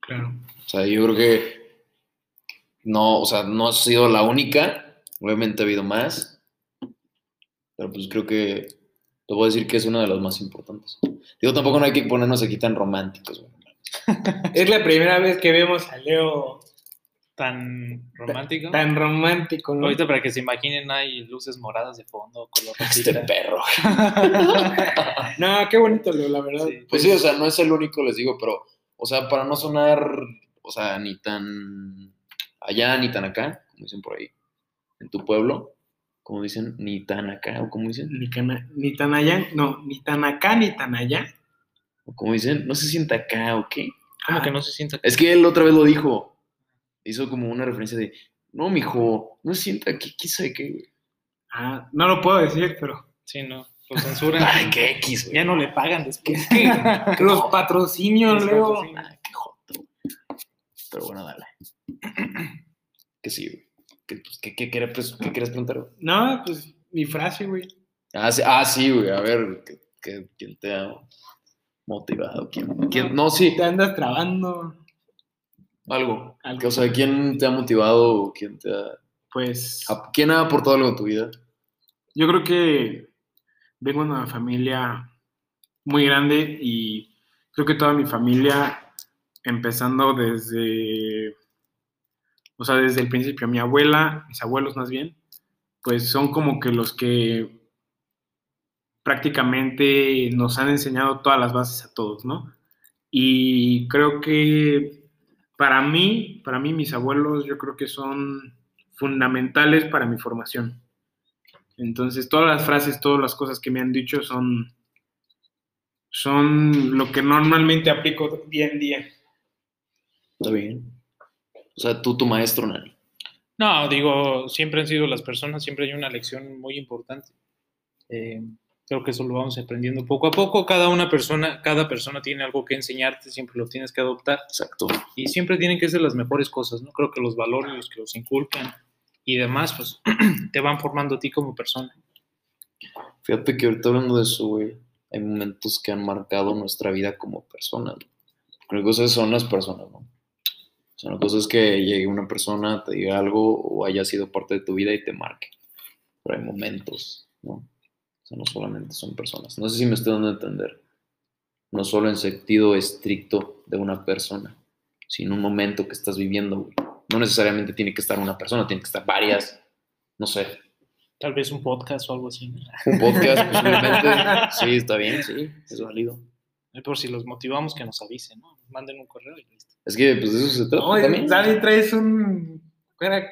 Claro. 0.00 0.32
O 0.64 0.68
sea, 0.68 0.86
yo 0.86 1.04
creo 1.04 1.16
que 1.16 1.58
no, 2.84 3.20
o 3.20 3.26
sea, 3.26 3.42
no 3.44 3.68
ha 3.68 3.72
sido 3.72 4.08
la 4.08 4.22
única. 4.22 5.02
Obviamente 5.20 5.62
ha 5.62 5.66
habido 5.66 5.82
más. 5.82 6.40
Pero 7.76 7.92
pues 7.92 8.08
creo 8.10 8.26
que 8.26 8.68
te 9.26 9.34
voy 9.34 9.44
a 9.44 9.46
decir 9.52 9.66
que 9.66 9.76
es 9.76 9.86
una 9.86 10.00
de 10.00 10.06
las 10.08 10.18
más 10.18 10.40
importantes. 10.40 10.98
Digo, 11.40 11.52
tampoco 11.54 11.78
no 11.78 11.84
hay 11.86 11.92
que 11.92 12.02
ponernos 12.04 12.42
aquí 12.42 12.56
tan 12.58 12.74
románticos. 12.74 13.40
güey. 13.40 13.52
Es 14.54 14.68
la 14.68 14.82
primera 14.82 15.18
vez 15.18 15.38
que 15.38 15.52
vemos 15.52 15.88
a 15.90 15.96
Leo 15.98 16.60
Tan 17.34 18.10
romántico. 18.14 18.72
tan 18.72 18.96
romántico, 18.96 19.72
¿no? 19.72 19.84
Ahorita 19.86 20.08
para 20.08 20.20
que 20.20 20.28
se 20.32 20.40
imaginen 20.40 20.90
hay 20.90 21.20
luces 21.26 21.56
moradas 21.58 21.96
de 21.96 22.02
fondo, 22.04 22.48
color 22.50 22.74
Este 22.80 23.12
rosita. 23.12 23.26
perro. 23.26 23.62
No, 25.38 25.68
qué 25.70 25.78
bonito, 25.78 26.10
Leo, 26.12 26.28
la 26.28 26.40
verdad. 26.40 26.66
Sí. 26.66 26.78
Pues 26.90 27.02
sí, 27.02 27.10
o 27.12 27.18
sea, 27.18 27.34
no 27.34 27.46
es 27.46 27.56
el 27.60 27.70
único, 27.70 28.02
les 28.02 28.16
digo, 28.16 28.36
pero, 28.40 28.64
o 28.98 29.06
sea, 29.06 29.28
para 29.28 29.44
no 29.44 29.56
sonar, 29.56 30.06
o 30.62 30.70
sea, 30.70 30.98
ni 30.98 31.16
tan 31.18 32.12
allá 32.60 32.98
ni 32.98 33.10
tan 33.10 33.24
acá, 33.24 33.64
como 33.70 33.84
dicen 33.84 34.02
por 34.02 34.18
ahí, 34.18 34.28
en 35.00 35.08
tu 35.08 35.24
pueblo, 35.24 35.74
como 36.22 36.42
dicen, 36.42 36.74
ni 36.78 37.06
tan 37.06 37.30
acá, 37.30 37.62
o 37.62 37.70
como 37.70 37.88
dicen, 37.88 38.08
Ni, 38.10 38.28
cana- 38.28 38.68
ni 38.74 38.94
tan 38.94 39.14
allá, 39.14 39.46
no, 39.54 39.82
ni 39.86 40.00
tan 40.02 40.24
acá 40.24 40.56
ni 40.56 40.76
tan 40.76 40.94
allá. 40.94 41.34
o 42.04 42.12
como 42.14 42.34
dicen, 42.34 42.66
no 42.66 42.74
se 42.74 42.86
sienta 42.86 43.14
acá 43.14 43.56
o 43.56 43.66
qué. 43.70 43.88
Como 44.26 44.42
que 44.42 44.50
no 44.50 44.60
se 44.60 44.72
sienta. 44.72 44.98
Es 45.02 45.16
que 45.16 45.32
él 45.32 45.44
otra 45.46 45.64
vez 45.64 45.72
lo 45.72 45.84
dijo. 45.84 46.36
Hizo 47.04 47.30
como 47.30 47.48
una 47.48 47.64
referencia 47.64 47.96
de, 47.96 48.12
no, 48.52 48.68
mijo, 48.68 49.38
no 49.42 49.54
se 49.54 49.62
sienta 49.62 49.90
aquí, 49.92 50.14
quién 50.18 50.30
sabe 50.30 50.52
qué. 50.52 50.70
güey". 50.70 50.84
Ah, 51.52 51.88
no 51.92 52.06
lo 52.08 52.20
puedo 52.20 52.38
decir, 52.38 52.76
pero 52.78 53.06
Sí, 53.24 53.42
no. 53.44 53.66
Lo 53.90 53.98
censuran. 53.98 54.42
Ay, 54.46 54.68
qué 54.70 54.90
X, 54.92 55.24
güey. 55.24 55.34
Ya 55.36 55.44
no 55.44 55.56
le 55.56 55.68
pagan 55.68 56.04
después. 56.04 56.46
los 57.20 57.42
patrocinios, 57.50 58.34
Los 58.34 58.44
Leo. 58.44 58.68
patrocinios. 58.74 59.06
Ay, 59.08 59.18
qué 59.22 59.32
joto. 59.32 59.74
güey. 59.74 59.88
Pero 60.90 61.06
bueno, 61.06 61.24
dale. 61.24 61.44
que 63.22 63.30
sí, 63.30 63.48
güey. 63.48 63.68
¿Qué, 64.06 64.16
pues, 64.16 64.38
qué, 64.40 64.54
qué, 64.56 64.88
pues, 64.88 65.16
qué 65.20 65.32
querías 65.32 65.50
preguntar, 65.50 65.78
güey? 65.80 65.92
No, 65.98 66.42
pues 66.44 66.74
mi 66.90 67.04
frase, 67.04 67.46
güey. 67.46 67.68
Ah, 68.14 68.32
sí, 68.32 68.42
ah, 68.44 68.64
sí, 68.64 68.90
güey. 68.90 69.10
A 69.10 69.20
ver, 69.20 69.62
¿qué- 69.66 69.80
qué- 70.00 70.28
¿quién 70.38 70.58
te 70.58 70.74
ha 70.74 70.94
motivado? 71.86 72.48
¿Quién, 72.50 72.66
quién- 72.90 73.14
No, 73.14 73.28
sí, 73.30 73.54
Te 73.56 73.64
andas 73.64 73.94
trabando. 73.94 74.74
algo. 75.88 76.38
Algo. 76.42 76.58
Que, 76.60 76.66
o 76.66 76.70
sea, 76.70 76.90
¿quién 76.92 77.36
te 77.38 77.46
ha 77.46 77.50
motivado? 77.50 78.32
¿Quién 78.34 78.58
te 78.58 78.70
ha... 78.72 78.98
Pues 79.30 79.84
a- 79.90 80.10
¿Quién 80.12 80.30
ha 80.30 80.40
aportado 80.40 80.76
algo 80.76 80.88
en 80.88 80.96
tu 80.96 81.04
vida? 81.04 81.30
yo 82.14 82.26
creo 82.26 82.42
que 82.42 83.08
vengo 83.80 84.04
de 84.04 84.10
una 84.10 84.26
familia 84.26 85.10
muy 85.84 86.06
grande 86.06 86.58
y 86.60 87.16
creo 87.52 87.66
que 87.66 87.74
toda 87.74 87.92
mi 87.92 88.06
familia, 88.06 88.92
empezando 89.42 90.14
desde, 90.14 91.36
o 92.56 92.64
sea, 92.64 92.76
desde 92.76 93.00
el 93.00 93.08
principio, 93.08 93.48
mi 93.48 93.58
abuela, 93.58 94.24
mis 94.28 94.42
abuelos 94.42 94.76
más 94.76 94.90
bien, 94.90 95.16
pues 95.82 96.10
son 96.10 96.30
como 96.30 96.60
que 96.60 96.70
los 96.70 96.92
que 96.94 97.58
prácticamente 99.02 100.30
nos 100.34 100.58
han 100.58 100.68
enseñado 100.68 101.20
todas 101.20 101.40
las 101.40 101.52
bases 101.52 101.84
a 101.84 101.94
todos, 101.94 102.24
¿no? 102.24 102.52
Y 103.10 103.88
creo 103.88 104.20
que 104.20 105.08
para 105.56 105.80
mí, 105.80 106.42
para 106.44 106.58
mí 106.58 106.74
mis 106.74 106.92
abuelos 106.92 107.46
yo 107.46 107.56
creo 107.56 107.74
que 107.74 107.86
son 107.86 108.54
fundamentales 108.94 109.86
para 109.86 110.06
mi 110.06 110.18
formación. 110.18 110.82
Entonces, 111.78 112.28
todas 112.28 112.46
las 112.46 112.66
frases, 112.66 113.00
todas 113.00 113.20
las 113.20 113.34
cosas 113.36 113.60
que 113.60 113.70
me 113.70 113.80
han 113.80 113.92
dicho 113.92 114.22
son, 114.22 114.74
son 116.10 116.98
lo 116.98 117.10
que 117.12 117.22
normalmente 117.22 117.88
aplico 117.88 118.44
día 118.48 118.66
en 118.66 118.78
día. 118.80 119.08
Está 120.38 120.52
bien. 120.52 120.92
O 121.76 121.80
sea, 121.80 122.02
tú, 122.02 122.16
tu 122.16 122.26
maestro, 122.26 122.66
Nani. 122.66 122.92
No, 123.56 123.88
digo, 123.88 124.48
siempre 124.48 124.80
han 124.80 124.88
sido 124.88 125.06
las 125.06 125.22
personas, 125.22 125.62
siempre 125.62 125.86
hay 125.86 125.92
una 125.92 126.10
lección 126.10 126.60
muy 126.60 126.76
importante. 126.76 127.28
Eh, 128.08 128.42
creo 128.88 129.04
que 129.04 129.12
eso 129.12 129.22
lo 129.22 129.34
vamos 129.34 129.56
aprendiendo 129.58 130.04
poco 130.04 130.26
a 130.26 130.30
poco. 130.32 130.66
Cada 130.66 130.88
una 130.88 131.08
persona, 131.08 131.62
cada 131.62 131.88
persona 131.88 132.22
tiene 132.22 132.42
algo 132.42 132.64
que 132.64 132.74
enseñarte, 132.74 133.30
siempre 133.30 133.56
lo 133.56 133.68
tienes 133.68 133.92
que 133.92 134.00
adoptar 134.00 134.40
Exacto. 134.48 134.88
y 135.14 135.28
siempre 135.28 135.58
tienen 135.58 135.78
que 135.78 135.88
ser 135.88 136.00
las 136.00 136.14
mejores 136.16 136.50
cosas, 136.50 136.82
¿no? 136.82 136.90
Creo 136.90 137.12
que 137.12 137.20
los 137.20 137.36
valores, 137.36 137.72
los 137.72 137.88
que 137.88 138.00
los 138.00 138.16
inculcan 138.16 138.74
y 139.28 139.36
demás, 139.36 139.74
pues 139.74 140.00
te 140.52 140.60
van 140.60 140.80
formando 140.80 141.16
a 141.16 141.18
ti 141.18 141.30
como 141.30 141.54
persona. 141.54 141.94
Fíjate 143.20 143.58
que 143.58 143.66
ahorita 143.66 143.90
hablando 143.90 144.16
de 144.16 144.22
eso, 144.22 144.46
güey, 144.46 144.78
hay 145.12 145.20
momentos 145.20 145.78
que 145.84 145.92
han 145.92 146.02
marcado 146.02 146.54
nuestra 146.54 146.90
vida 146.92 147.18
como 147.18 147.44
personas. 147.44 147.96
Porque 148.66 148.76
Una 148.76 148.84
cosa 148.84 149.06
son 149.06 149.30
las 149.30 149.44
personas, 149.44 149.90
¿no? 149.90 149.98
O 149.98 150.06
sea, 150.96 151.10
una 151.10 151.20
cosa 151.20 151.36
es 151.36 151.46
que 151.46 151.84
llegue 151.84 152.06
una 152.06 152.26
persona, 152.26 152.82
te 152.82 152.94
diga 152.94 153.18
algo 153.18 153.54
o 153.60 153.84
haya 153.84 154.02
sido 154.06 154.32
parte 154.32 154.54
de 154.54 154.60
tu 154.60 154.72
vida 154.72 154.94
y 154.94 155.04
te 155.04 155.12
marque. 155.12 155.48
Pero 156.22 156.38
hay 156.38 156.44
momentos, 156.46 157.28
¿no? 157.42 157.52
O 157.52 157.68
sea, 158.24 158.38
no 158.38 158.46
solamente 158.46 158.94
son 158.94 159.14
personas. 159.14 159.58
No 159.58 159.68
sé 159.68 159.76
si 159.76 159.84
me 159.84 159.92
estoy 159.92 160.14
dando 160.14 160.28
a 160.28 160.32
entender. 160.32 160.82
No 161.70 161.84
solo 161.84 162.08
en 162.08 162.16
sentido 162.16 162.74
estricto 162.74 163.62
de 163.66 163.76
una 163.76 164.06
persona, 164.06 164.56
sino 165.06 165.34
un 165.34 165.42
momento 165.42 165.86
que 165.86 165.92
estás 165.92 166.16
viviendo, 166.16 166.60
güey. 166.60 166.87
No 167.10 167.18
necesariamente 167.18 167.72
tiene 167.72 167.94
que 167.94 168.00
estar 168.00 168.18
una 168.18 168.36
persona, 168.36 168.66
tiene 168.66 168.82
que 168.82 168.86
estar 168.86 169.04
varias. 169.06 169.60
No 170.18 170.26
sé, 170.26 170.46
Tal 171.20 171.34
vez 171.34 171.50
un 171.50 171.62
podcast 171.62 172.08
o 172.10 172.12
algo 172.14 172.28
así. 172.28 172.54
un 172.86 172.98
podcast 173.00 173.44
posiblemente. 173.52 174.08
Sí, 174.60 174.76
está 174.76 174.96
bien, 174.96 175.22
sí, 175.24 175.50
es 175.68 175.80
válido. 175.80 176.18
Por 176.84 176.96
si 176.96 177.08
los 177.08 177.24
motivamos, 177.26 177.74
que 177.74 177.84
nos 177.84 178.00
avisen, 178.02 178.38
¿no? 178.38 178.56
Manden 178.68 179.00
un 179.00 179.06
correo 179.06 179.36
y 179.36 179.44
listo. 179.52 179.74
Es 179.84 179.96
que 179.96 180.14
pues 180.14 180.32
de 180.32 180.38
eso 180.38 180.48
se 180.64 180.68
trata 180.70 180.84
No, 180.86 181.00
también. 181.00 181.26
Dani, 181.26 181.60
traes 181.60 181.92
un... 181.92 182.62
era- 183.00 183.26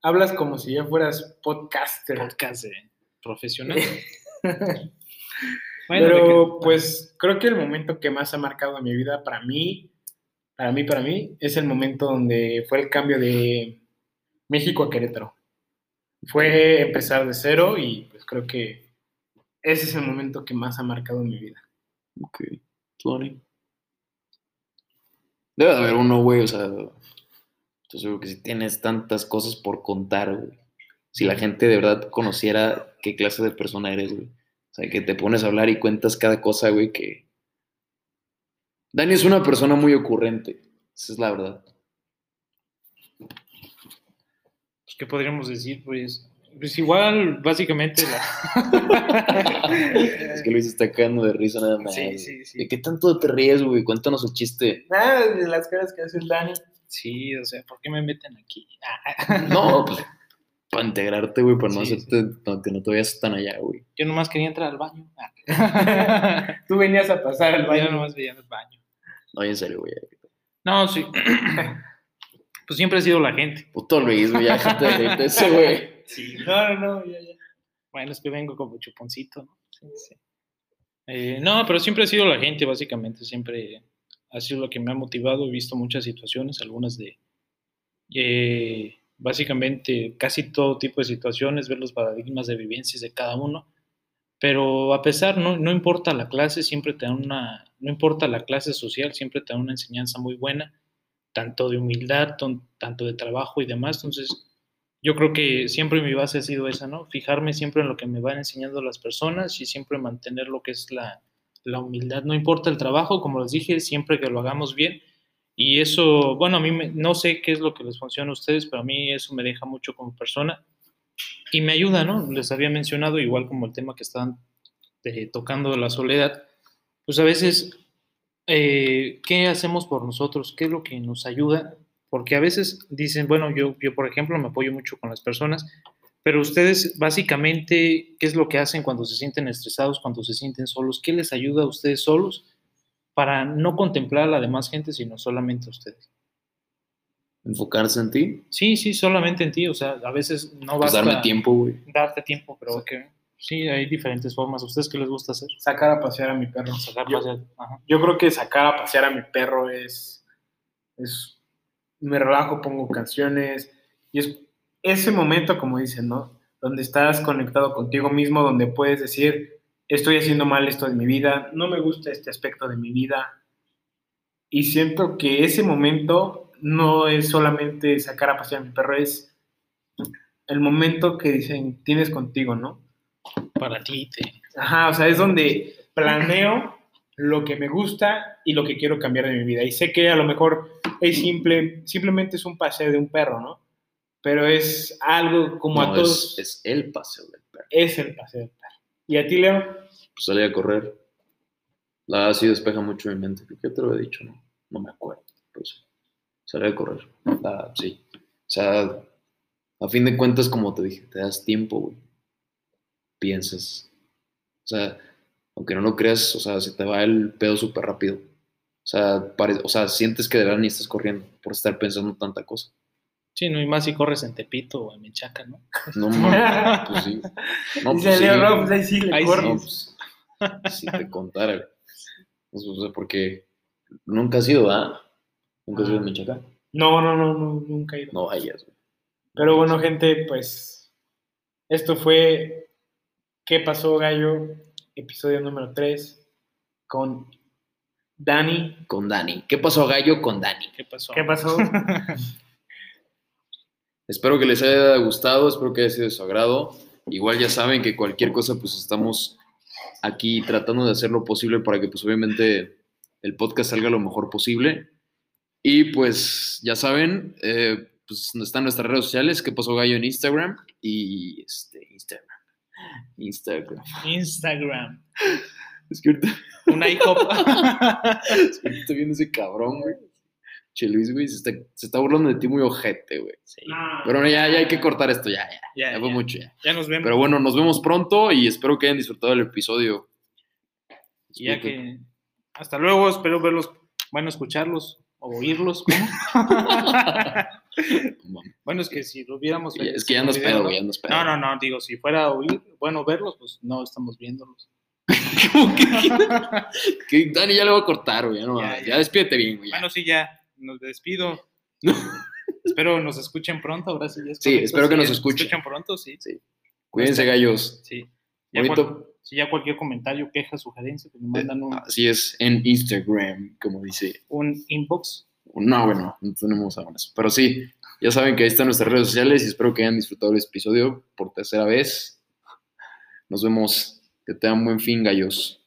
hablas 0.00 0.32
como 0.32 0.56
si 0.56 0.72
ya 0.74 0.84
fueras 0.86 1.36
podcaster. 1.42 2.16
Podcast 2.16 2.64
de 2.64 2.72
profesional. 3.22 3.78
Bueno, 5.88 6.06
Pero 6.06 6.58
que- 6.60 6.64
pues 6.64 7.14
creo 7.18 7.38
que 7.38 7.46
el 7.48 7.56
momento 7.56 7.98
que 7.98 8.10
más 8.10 8.34
ha 8.34 8.38
marcado 8.38 8.80
mi 8.82 8.94
vida 8.94 9.24
para 9.24 9.40
mí, 9.40 9.90
para 10.58 10.72
mí, 10.72 10.82
para 10.82 11.00
mí, 11.02 11.36
es 11.38 11.56
el 11.56 11.66
momento 11.66 12.06
donde 12.06 12.66
fue 12.68 12.80
el 12.80 12.90
cambio 12.90 13.20
de 13.20 13.80
México 14.48 14.82
a 14.82 14.90
Querétaro. 14.90 15.36
Fue 16.26 16.82
empezar 16.82 17.24
de 17.28 17.32
cero 17.32 17.78
y 17.78 18.08
pues 18.10 18.24
creo 18.24 18.44
que 18.44 18.84
ese 19.62 19.84
es 19.84 19.94
el 19.94 20.02
momento 20.02 20.44
que 20.44 20.54
más 20.54 20.80
ha 20.80 20.82
marcado 20.82 21.22
mi 21.22 21.38
vida. 21.38 21.62
Ok, 22.20 22.42
Dani. 23.04 23.40
Debe 25.56 25.70
de 25.70 25.76
haber 25.76 25.94
uno, 25.94 26.24
güey, 26.24 26.40
o 26.40 26.48
sea. 26.48 26.66
Yo 26.66 27.98
seguro 27.98 28.18
que 28.18 28.26
si 28.26 28.42
tienes 28.42 28.80
tantas 28.80 29.24
cosas 29.24 29.54
por 29.54 29.84
contar, 29.84 30.34
güey. 30.34 30.58
Si 31.12 31.24
la 31.24 31.36
gente 31.36 31.68
de 31.68 31.76
verdad 31.76 32.10
conociera 32.10 32.96
qué 33.00 33.14
clase 33.14 33.44
de 33.44 33.52
persona 33.52 33.92
eres, 33.92 34.12
güey. 34.12 34.26
O 34.26 34.74
sea, 34.74 34.90
que 34.90 35.02
te 35.02 35.14
pones 35.14 35.44
a 35.44 35.46
hablar 35.46 35.68
y 35.68 35.78
cuentas 35.78 36.16
cada 36.16 36.40
cosa, 36.40 36.70
güey, 36.70 36.90
que. 36.90 37.27
Dani 38.92 39.14
es 39.14 39.24
una 39.24 39.42
persona 39.42 39.74
muy 39.74 39.94
ocurrente. 39.94 40.60
Esa 40.94 41.12
es 41.12 41.18
la 41.18 41.30
verdad. 41.30 41.64
pues, 43.18 44.96
¿Qué 44.98 45.06
podríamos 45.06 45.48
decir? 45.48 45.82
Pues, 45.84 46.28
pues 46.58 46.78
igual, 46.78 47.38
básicamente, 47.42 48.02
la... 48.02 48.18
Es 50.34 50.42
que 50.42 50.50
Luis 50.50 50.66
está 50.66 50.90
cagando 50.90 51.24
de 51.24 51.32
risa 51.32 51.60
nada 51.60 51.78
más. 51.78 51.94
Sí, 51.94 52.18
sí, 52.18 52.44
sí. 52.44 52.58
¿De 52.58 52.68
qué 52.68 52.78
tanto 52.78 53.18
te 53.18 53.28
ríes, 53.28 53.62
güey? 53.62 53.84
Cuéntanos 53.84 54.24
el 54.24 54.32
chiste. 54.32 54.86
Nada 54.90 55.34
de 55.34 55.46
las 55.46 55.68
caras 55.68 55.92
que 55.94 56.02
hace 56.02 56.18
el 56.18 56.26
Dani. 56.28 56.52
Sí, 56.86 57.36
o 57.36 57.44
sea, 57.44 57.62
¿por 57.64 57.78
qué 57.80 57.90
me 57.90 58.02
meten 58.02 58.36
aquí? 58.38 58.66
Ah, 59.04 59.46
No, 59.48 59.84
pues 59.84 59.98
para 60.70 60.84
integrarte, 60.86 61.42
güey, 61.42 61.56
para 61.56 61.72
no 61.74 61.84
Sí, 61.84 61.94
hacerte, 61.94 62.24
no, 62.44 62.62
que 62.62 62.70
no 62.70 62.82
te 62.82 62.90
vayas 62.90 63.18
tan 63.20 63.34
allá, 63.34 63.58
güey. 63.58 63.84
Yo 63.96 64.06
nomás 64.06 64.28
quería 64.28 64.48
entrar 64.48 64.70
al 64.70 64.78
baño. 64.78 65.08
Tú 66.68 66.76
venías 66.76 67.08
a 67.10 67.22
pasar 67.22 67.54
al 67.54 67.62
Yo 67.62 67.68
baño. 67.68 67.90
nomás 67.90 68.14
veía 68.14 68.32
el 68.32 68.42
baño. 68.42 68.80
No, 69.32 69.42
en 69.42 69.56
serio, 69.56 69.80
güey. 69.80 69.92
No, 70.64 70.86
sí. 70.88 71.04
Pues 72.66 72.76
siempre 72.76 72.98
ha 72.98 73.00
sido 73.02 73.18
la 73.18 73.32
gente. 73.32 73.66
Puto 73.72 73.98
Luis, 73.98 74.30
güey, 74.30 74.44
ya 74.44 74.58
de 75.16 75.24
ese, 75.24 75.50
güey. 75.50 76.02
Sí. 76.04 76.36
No, 76.46 76.74
no, 76.74 76.80
no, 77.00 77.04
ya, 77.06 77.18
ya. 77.18 77.34
Bueno, 77.90 78.12
es 78.12 78.20
que 78.20 78.28
vengo 78.28 78.56
como 78.56 78.78
chuponcito, 78.78 79.42
¿no? 79.42 79.58
Sí, 79.70 79.86
sí. 79.96 80.14
Eh, 81.06 81.38
no, 81.40 81.64
pero 81.66 81.80
siempre 81.80 82.04
ha 82.04 82.06
sido 82.06 82.26
la 82.26 82.38
gente, 82.38 82.66
básicamente. 82.66 83.24
Siempre 83.24 83.82
ha 84.30 84.40
sido 84.42 84.60
lo 84.60 84.68
que 84.68 84.80
me 84.80 84.92
ha 84.92 84.94
motivado. 84.94 85.46
He 85.46 85.50
visto 85.50 85.76
muchas 85.76 86.04
situaciones, 86.04 86.60
algunas 86.60 86.98
de. 86.98 87.18
eh, 88.14 88.98
básicamente, 89.16 90.14
casi 90.18 90.52
todo 90.52 90.76
tipo 90.76 91.00
de 91.00 91.06
situaciones, 91.06 91.70
ver 91.70 91.78
los 91.78 91.92
paradigmas 91.94 92.48
de 92.48 92.56
vivencias 92.56 93.00
de 93.00 93.14
cada 93.14 93.34
uno. 93.36 93.66
Pero 94.40 94.94
a 94.94 95.02
pesar, 95.02 95.38
no, 95.38 95.56
no 95.56 95.70
importa 95.72 96.12
la 96.14 96.28
clase, 96.28 96.62
siempre 96.62 96.92
te 96.94 97.06
dan 97.06 97.16
una. 97.24 97.64
No 97.80 97.90
importa 97.90 98.28
la 98.28 98.44
clase 98.44 98.72
social, 98.72 99.12
siempre 99.14 99.40
te 99.40 99.52
dan 99.52 99.62
una 99.62 99.72
enseñanza 99.72 100.18
muy 100.20 100.36
buena, 100.36 100.72
tanto 101.32 101.68
de 101.70 101.78
humildad, 101.78 102.36
tanto 102.78 103.04
de 103.04 103.14
trabajo 103.14 103.62
y 103.62 103.66
demás. 103.66 103.98
Entonces, 103.98 104.46
yo 105.02 105.14
creo 105.14 105.32
que 105.32 105.68
siempre 105.68 106.02
mi 106.02 106.14
base 106.14 106.38
ha 106.38 106.42
sido 106.42 106.68
esa, 106.68 106.86
¿no? 106.88 107.06
Fijarme 107.06 107.52
siempre 107.52 107.82
en 107.82 107.88
lo 107.88 107.96
que 107.96 108.06
me 108.06 108.20
van 108.20 108.38
enseñando 108.38 108.82
las 108.82 108.98
personas 108.98 109.60
y 109.60 109.66
siempre 109.66 109.98
mantener 109.98 110.48
lo 110.48 110.62
que 110.62 110.72
es 110.72 110.90
la, 110.90 111.22
la 111.64 111.80
humildad. 111.80 112.24
No 112.24 112.34
importa 112.34 112.70
el 112.70 112.78
trabajo, 112.78 113.20
como 113.20 113.40
les 113.40 113.52
dije, 113.52 113.80
siempre 113.80 114.20
que 114.20 114.30
lo 114.30 114.40
hagamos 114.40 114.74
bien. 114.74 115.00
Y 115.56 115.80
eso, 115.80 116.36
bueno, 116.36 116.56
a 116.58 116.60
mí 116.60 116.70
me- 116.70 116.88
no 116.90 117.14
sé 117.14 117.40
qué 117.42 117.52
es 117.52 117.60
lo 117.60 117.74
que 117.74 117.84
les 117.84 117.98
funciona 117.98 118.30
a 118.30 118.32
ustedes, 118.32 118.66
pero 118.66 118.82
a 118.82 118.84
mí 118.84 119.12
eso 119.12 119.34
me 119.34 119.42
deja 119.42 119.66
mucho 119.66 119.94
como 119.94 120.14
persona 120.16 120.64
y 121.52 121.60
me 121.60 121.72
ayuda, 121.72 122.04
¿no? 122.04 122.30
Les 122.30 122.52
había 122.52 122.70
mencionado, 122.70 123.18
igual 123.18 123.48
como 123.48 123.66
el 123.66 123.72
tema 123.72 123.94
que 123.94 124.02
estaban 124.02 124.38
eh, 125.04 125.26
tocando 125.26 125.70
de 125.70 125.78
la 125.78 125.90
soledad, 125.90 126.42
pues 127.04 127.18
a 127.18 127.24
veces, 127.24 127.70
eh, 128.46 129.20
¿qué 129.26 129.46
hacemos 129.46 129.86
por 129.86 130.04
nosotros? 130.04 130.54
¿Qué 130.56 130.64
es 130.64 130.70
lo 130.70 130.82
que 130.82 131.00
nos 131.00 131.26
ayuda? 131.26 131.76
Porque 132.10 132.36
a 132.36 132.40
veces 132.40 132.86
dicen, 132.90 133.26
bueno, 133.26 133.54
yo, 133.54 133.76
yo 133.80 133.94
por 133.94 134.06
ejemplo 134.06 134.38
me 134.38 134.48
apoyo 134.48 134.72
mucho 134.72 134.98
con 134.98 135.10
las 135.10 135.20
personas, 135.20 135.66
pero 136.22 136.40
ustedes 136.40 136.98
básicamente, 136.98 138.16
¿qué 138.18 138.26
es 138.26 138.34
lo 138.34 138.48
que 138.48 138.58
hacen 138.58 138.82
cuando 138.82 139.04
se 139.04 139.16
sienten 139.16 139.48
estresados, 139.48 140.00
cuando 140.00 140.22
se 140.22 140.34
sienten 140.34 140.66
solos? 140.66 141.00
¿Qué 141.02 141.12
les 141.12 141.32
ayuda 141.32 141.62
a 141.62 141.66
ustedes 141.66 142.02
solos 142.02 142.44
para 143.14 143.44
no 143.44 143.76
contemplar 143.76 144.24
a 144.24 144.32
la 144.32 144.40
demás 144.40 144.70
gente, 144.70 144.92
sino 144.92 145.16
solamente 145.16 145.66
a 145.66 145.70
ustedes? 145.70 146.10
Enfocarse 147.48 147.98
en 148.00 148.10
ti, 148.10 148.44
Sí, 148.50 148.76
sí, 148.76 148.92
solamente 148.92 149.42
en 149.42 149.50
ti, 149.52 149.66
o 149.68 149.74
sea, 149.74 149.92
a 150.04 150.10
veces 150.12 150.52
no 150.54 150.76
pues 150.76 150.92
basta 150.92 150.98
darme 151.02 151.22
tiempo, 151.22 151.52
güey. 151.52 151.76
darte 151.94 152.20
tiempo, 152.22 152.56
pero 152.60 152.84
que 152.84 153.08
sí, 153.38 153.66
hay 153.68 153.86
diferentes 153.86 154.34
formas. 154.34 154.62
¿A 154.62 154.66
ustedes 154.66 154.88
qué 154.88 154.98
les 154.98 155.08
gusta 155.08 155.32
hacer? 155.32 155.48
Sacar 155.58 155.90
a 155.92 156.00
pasear 156.00 156.28
a 156.30 156.34
mi 156.34 156.46
perro. 156.46 156.74
Sacar 156.74 157.06
Yo- 157.08 157.18
pasear. 157.18 157.38
Ajá. 157.56 157.80
Yo 157.88 158.00
creo 158.02 158.18
que 158.18 158.30
sacar 158.30 158.66
a 158.66 158.76
pasear 158.76 159.06
a 159.06 159.10
mi 159.10 159.22
perro 159.32 159.70
es, 159.70 160.26
es 160.98 161.40
me 162.00 162.18
relajo, 162.18 162.60
pongo 162.60 162.86
canciones 162.88 163.72
y 164.12 164.18
es 164.20 164.38
ese 164.82 165.10
momento, 165.10 165.56
como 165.58 165.78
dicen, 165.78 166.06
¿no? 166.08 166.38
Donde 166.60 166.82
estás 166.82 167.20
conectado 167.20 167.72
contigo 167.74 168.10
mismo, 168.10 168.42
donde 168.42 168.66
puedes 168.66 169.00
decir, 169.00 169.60
estoy 169.88 170.18
haciendo 170.18 170.44
mal 170.44 170.68
esto 170.68 170.86
de 170.86 170.94
mi 170.94 171.06
vida, 171.06 171.50
no 171.54 171.66
me 171.66 171.80
gusta 171.80 172.10
este 172.12 172.28
aspecto 172.30 172.68
de 172.68 172.76
mi 172.76 172.92
vida. 172.92 173.42
Y 174.50 174.64
siento 174.64 175.16
que 175.18 175.44
ese 175.44 175.62
momento 175.62 176.47
no 176.60 177.08
es 177.08 177.28
solamente 177.28 177.98
sacar 177.98 178.30
a 178.30 178.36
pasear 178.36 178.62
a 178.62 178.64
mi 178.64 178.72
perro, 178.72 178.96
es 178.96 179.36
el 180.46 180.60
momento 180.60 181.18
que 181.18 181.32
dicen, 181.32 181.82
tienes 181.84 182.10
contigo, 182.10 182.54
¿no? 182.54 182.82
Para 183.52 183.82
ti, 183.84 184.08
te... 184.10 184.40
Ajá, 184.56 184.88
o 184.88 184.94
sea, 184.94 185.06
es 185.08 185.18
donde 185.18 185.88
planeo 185.94 186.78
lo 187.16 187.44
que 187.44 187.56
me 187.56 187.68
gusta 187.68 188.38
y 188.44 188.52
lo 188.52 188.64
que 188.64 188.76
quiero 188.76 188.98
cambiar 188.98 189.26
de 189.26 189.34
mi 189.34 189.44
vida. 189.44 189.62
Y 189.62 189.72
sé 189.72 189.92
que 189.92 190.08
a 190.08 190.16
lo 190.16 190.24
mejor 190.24 190.80
es 191.00 191.18
simple, 191.18 191.82
simplemente 191.86 192.36
es 192.36 192.44
un 192.44 192.56
paseo 192.56 192.90
de 192.90 192.98
un 192.98 193.08
perro, 193.08 193.40
¿no? 193.40 193.60
Pero 194.22 194.46
es 194.46 194.98
algo 195.00 195.58
como 195.58 195.82
a 195.82 195.92
todos, 195.92 196.38
es, 196.38 196.60
es 196.62 196.62
el 196.64 196.90
paseo 196.90 197.26
del 197.26 197.40
perro. 197.50 197.64
es 197.70 197.98
el 197.98 198.14
paseo 198.14 198.40
del 198.40 198.50
perro. 198.50 198.74
¿Y 199.06 199.16
a 199.16 199.26
ti, 199.26 199.38
Leo? 199.38 199.64
Pues 199.64 200.24
salí 200.24 200.42
a 200.42 200.52
correr. 200.52 200.94
La 202.06 202.28
así 202.28 202.46
despeja 202.46 202.80
mucho 202.80 203.10
mi 203.10 203.16
mente. 203.16 203.44
Creo 203.46 203.58
que 203.60 203.70
te 203.70 203.82
lo 203.82 203.94
he 203.94 204.00
dicho, 204.00 204.24
¿no? 204.24 204.42
No 204.70 204.80
me 204.80 204.90
acuerdo. 204.90 205.24
Pero 205.52 205.64
Salí 206.50 206.66
a 206.68 206.74
correr. 206.74 207.06
La- 207.42 207.70
sí. 207.74 208.00
O 208.14 208.18
sea, 208.50 208.82
a 209.80 209.88
fin 209.90 210.06
de 210.06 210.16
cuentas, 210.16 210.48
como 210.48 210.72
te 210.72 210.82
dije, 210.82 211.02
te 211.12 211.18
das 211.18 211.44
tiempo, 211.44 211.78
güey. 211.80 211.96
Piensas. 213.18 213.90
O 214.64 214.68
sea, 214.68 214.98
aunque 215.56 215.74
no 215.74 215.80
lo 215.82 215.94
creas, 215.96 216.34
o 216.36 216.40
sea, 216.40 216.58
se 216.60 216.72
te 216.72 216.84
va 216.84 217.02
el 217.02 217.32
pedo 217.34 217.56
súper 217.56 217.84
rápido. 217.84 218.16
O 218.16 218.86
sea, 218.90 219.36
pare- 219.36 219.60
o 219.62 219.68
sea, 219.68 219.88
sientes 219.88 220.28
que 220.28 220.38
de 220.38 220.44
verdad 220.44 220.58
ni 220.58 220.68
estás 220.68 220.88
corriendo 220.88 221.26
por 221.42 221.52
estar 221.52 221.78
pensando 221.78 222.14
tanta 222.16 222.44
cosa. 222.44 222.70
Sí, 223.34 223.50
no, 223.50 223.60
y 223.60 223.66
más 223.66 223.84
si 223.84 223.92
corres 223.94 224.22
en 224.22 224.34
Tepito 224.34 224.80
o 224.86 224.94
en 224.94 225.02
Menchaca, 225.02 225.44
¿no? 225.44 225.60
No, 225.94 226.08
mames, 226.08 226.88
pues 226.88 227.04
sí. 227.04 227.20
No, 227.84 227.92
pues 227.92 228.16
sí. 228.18 228.24
Leo, 228.24 228.56
pues 228.60 228.70
ahí 228.70 228.84
sí 228.84 229.00
le 229.00 229.14
Ahí 229.14 229.22
sí. 229.22 229.28
corres. 229.28 229.96
No, 230.40 230.60
pues, 230.62 230.74
si 230.74 230.86
te 230.86 231.10
contara, 231.10 231.54
güey. 231.56 231.68
Pues, 232.50 232.64
o 232.66 232.80
sea, 232.80 232.92
porque 232.92 233.46
nunca 234.06 234.38
has 234.38 234.48
ido, 234.48 234.70
¿ah? 234.70 235.02
Nunca 235.68 235.82
has 235.82 235.90
ido 235.90 235.98
a 235.98 236.02
Michoacán. 236.02 236.46
No, 236.72 237.02
no, 237.02 237.14
no, 237.14 237.34
no, 237.34 237.64
nunca 237.68 237.96
he 237.96 238.02
ido. 238.02 238.12
No 238.14 238.26
vayas, 238.26 238.64
güey. 238.64 238.76
Pero 239.34 239.56
bueno, 239.56 239.78
gente, 239.78 240.24
pues 240.26 240.90
esto 241.68 241.94
fue 241.94 242.70
¿Qué 243.44 243.60
pasó, 243.60 243.98
Gallo? 243.98 244.48
Episodio 244.94 245.40
número 245.40 245.74
3 245.74 246.26
con 246.86 247.30
Dani. 248.16 248.78
Con 248.86 249.08
Dani. 249.08 249.44
¿Qué 249.46 249.58
pasó, 249.58 249.86
gallo, 249.86 250.20
con 250.20 250.40
Dani? 250.40 250.66
¿Qué 250.76 250.84
pasó? 250.84 251.12
¿Qué 251.14 251.24
pasó? 251.24 251.56
Espero 254.08 254.38
que 254.38 254.46
les 254.46 254.62
haya 254.62 254.96
gustado, 254.96 255.48
espero 255.48 255.74
que 255.74 255.82
haya 255.82 255.90
sido 255.90 256.04
de 256.04 256.10
su 256.10 256.22
agrado. 256.22 256.74
Igual 257.06 257.38
ya 257.38 257.50
saben 257.50 257.82
que 257.82 257.94
cualquier 257.94 258.32
cosa, 258.32 258.58
pues 258.58 258.74
estamos 258.76 259.38
aquí 260.02 260.40
tratando 260.42 260.86
de 260.86 260.92
hacer 260.92 261.10
lo 261.10 261.24
posible 261.24 261.60
para 261.60 261.78
que, 261.78 261.88
pues 261.88 262.04
obviamente, 262.04 262.78
el 263.20 263.36
podcast 263.36 263.70
salga 263.70 263.90
lo 263.90 263.98
mejor 263.98 264.30
posible. 264.30 264.97
Y 265.62 265.84
pues 265.92 266.60
ya 266.62 266.76
saben, 266.76 267.34
eh, 267.42 267.88
pues 268.06 268.30
están 268.34 268.62
nuestras 268.62 268.86
redes 268.86 269.04
sociales, 269.04 269.42
que 269.42 269.52
pasó 269.52 269.74
gallo 269.74 269.96
en 269.96 270.04
Instagram 270.04 270.56
y 270.80 271.42
este, 271.42 271.86
Instagram. 271.90 272.26
Instagram. 273.16 273.84
Instagram. 274.04 275.04
Es 275.90 276.00
que 276.00 276.10
ahorita, 276.10 276.28
Una 276.66 276.88
IHOP. 276.88 277.18
es 278.30 278.58
que 278.60 278.68
ahorita 278.68 278.80
estoy 278.80 278.96
viendo 278.96 279.14
ese 279.14 279.30
cabrón, 279.30 279.80
güey. 279.80 279.94
Che 280.74 280.88
Luis, 280.88 281.12
güey, 281.12 281.26
se 281.26 281.36
está, 281.36 281.50
se 281.74 281.86
está 281.86 281.98
burlando 281.98 282.28
de 282.28 282.36
ti 282.36 282.46
muy 282.46 282.62
ojete, 282.62 283.18
güey. 283.18 283.34
Sí, 283.42 283.62
Pero 284.04 284.20
bueno, 284.20 284.28
ya, 284.32 284.48
ya 284.48 284.58
hay 284.58 284.68
que 284.68 284.78
cortar 284.78 285.10
esto, 285.10 285.28
ya, 285.28 285.48
ya. 285.50 285.60
ya, 285.74 285.92
Ya 285.92 285.98
fue 285.98 286.08
ya. 286.08 286.14
mucho, 286.14 286.38
ya. 286.38 286.54
Ya 286.64 286.72
nos 286.72 286.86
vemos. 286.86 287.04
Pero 287.04 287.16
bueno, 287.16 287.40
nos 287.40 287.56
vemos 287.56 287.80
pronto 287.80 288.30
y 288.30 288.46
espero 288.46 288.78
que 288.78 288.86
hayan 288.86 288.98
disfrutado 288.98 289.32
el 289.32 289.40
episodio. 289.40 290.08
Y 291.30 291.46
ya 291.46 291.60
que. 291.60 291.98
Hasta 292.54 292.78
luego, 292.78 293.08
espero 293.08 293.40
verlos, 293.40 293.70
bueno, 294.12 294.28
escucharlos 294.28 295.00
o 295.18 295.36
oírlos. 295.36 295.84
bueno, 298.64 298.82
es 298.82 298.88
que 298.88 299.02
si 299.04 299.24
lo 299.24 299.38
viéramos. 299.38 299.74
Es 299.78 300.04
que 300.04 300.14
ya 300.14 300.22
video, 300.22 300.42
pedo, 300.42 300.70
ya 300.70 300.80
andas 300.80 300.98
pedo. 300.98 301.14
No, 301.14 301.24
no, 301.24 301.36
no, 301.36 301.58
digo, 301.60 301.80
si 301.80 301.96
fuera 301.96 302.24
a 302.24 302.32
oír, 302.32 302.60
bueno, 302.78 303.04
verlos, 303.04 303.36
pues 303.38 303.58
no 303.62 303.82
estamos 303.82 304.18
viéndolos. 304.18 304.68
¿Cómo 305.52 305.74
que? 305.74 305.84
que 307.08 307.30
Dani 307.32 307.54
ya 307.54 307.64
le 307.64 307.70
voy 307.70 307.80
a 307.80 307.84
cortar, 307.84 308.28
güey. 308.28 308.40
Ya, 308.40 308.46
no, 308.46 308.60
Ya, 308.60 308.80
ya, 308.80 308.86
ya. 308.86 308.98
despídete 308.98 309.36
bien, 309.36 309.58
güey. 309.58 309.70
Bueno, 309.70 309.88
sí, 309.90 310.04
ya, 310.04 310.28
nos 310.56 310.80
despido. 310.80 311.40
espero 312.64 313.00
nos 313.00 313.18
escuchen 313.18 313.62
pronto, 313.62 313.90
ahora 313.92 314.08
sí. 314.08 314.20
ya 314.26 314.32
es 314.32 314.38
Sí, 314.40 314.58
espero 314.58 314.88
que 314.88 314.96
nos 314.96 315.10
escuchen. 315.10 315.48
pronto, 315.62 315.96
sí. 315.96 316.18
Cuídense, 316.90 317.24
gallos. 317.24 317.80
Sí. 317.84 318.04
Ya. 318.52 318.62
Si 319.28 319.36
ya 319.36 319.50
cualquier 319.50 319.76
comentario, 319.76 320.30
queja, 320.32 320.56
sugerencia, 320.56 321.10
pues 321.12 321.22
me 321.22 321.28
mandan 321.28 321.62
un, 321.62 321.74
Así 321.74 322.08
es, 322.08 322.34
en 322.38 322.62
Instagram, 322.64 323.58
como 323.60 323.82
dice. 323.82 324.22
un 324.28 324.64
inbox. 324.68 325.26
No, 325.54 325.84
bueno, 325.84 326.16
no 326.18 326.34
tenemos 326.34 326.78
ahora 326.78 326.92
eso. 326.96 327.10
Pero 327.14 327.28
sí, 327.28 327.62
ya 328.00 328.10
saben 328.10 328.36
que 328.36 328.44
ahí 328.44 328.48
están 328.48 328.68
nuestras 328.68 328.90
redes 328.90 329.08
sociales 329.08 329.44
y 329.44 329.48
espero 329.48 329.74
que 329.74 329.82
hayan 329.82 329.96
disfrutado 329.96 330.32
el 330.32 330.38
episodio 330.38 331.04
por 331.14 331.34
tercera 331.34 331.64
vez. 331.64 332.22
Nos 333.28 333.42
vemos. 333.42 334.00
Que 334.24 334.32
tengan 334.32 334.64
buen 334.64 334.80
fin, 334.80 335.02
gallos. 335.02 335.57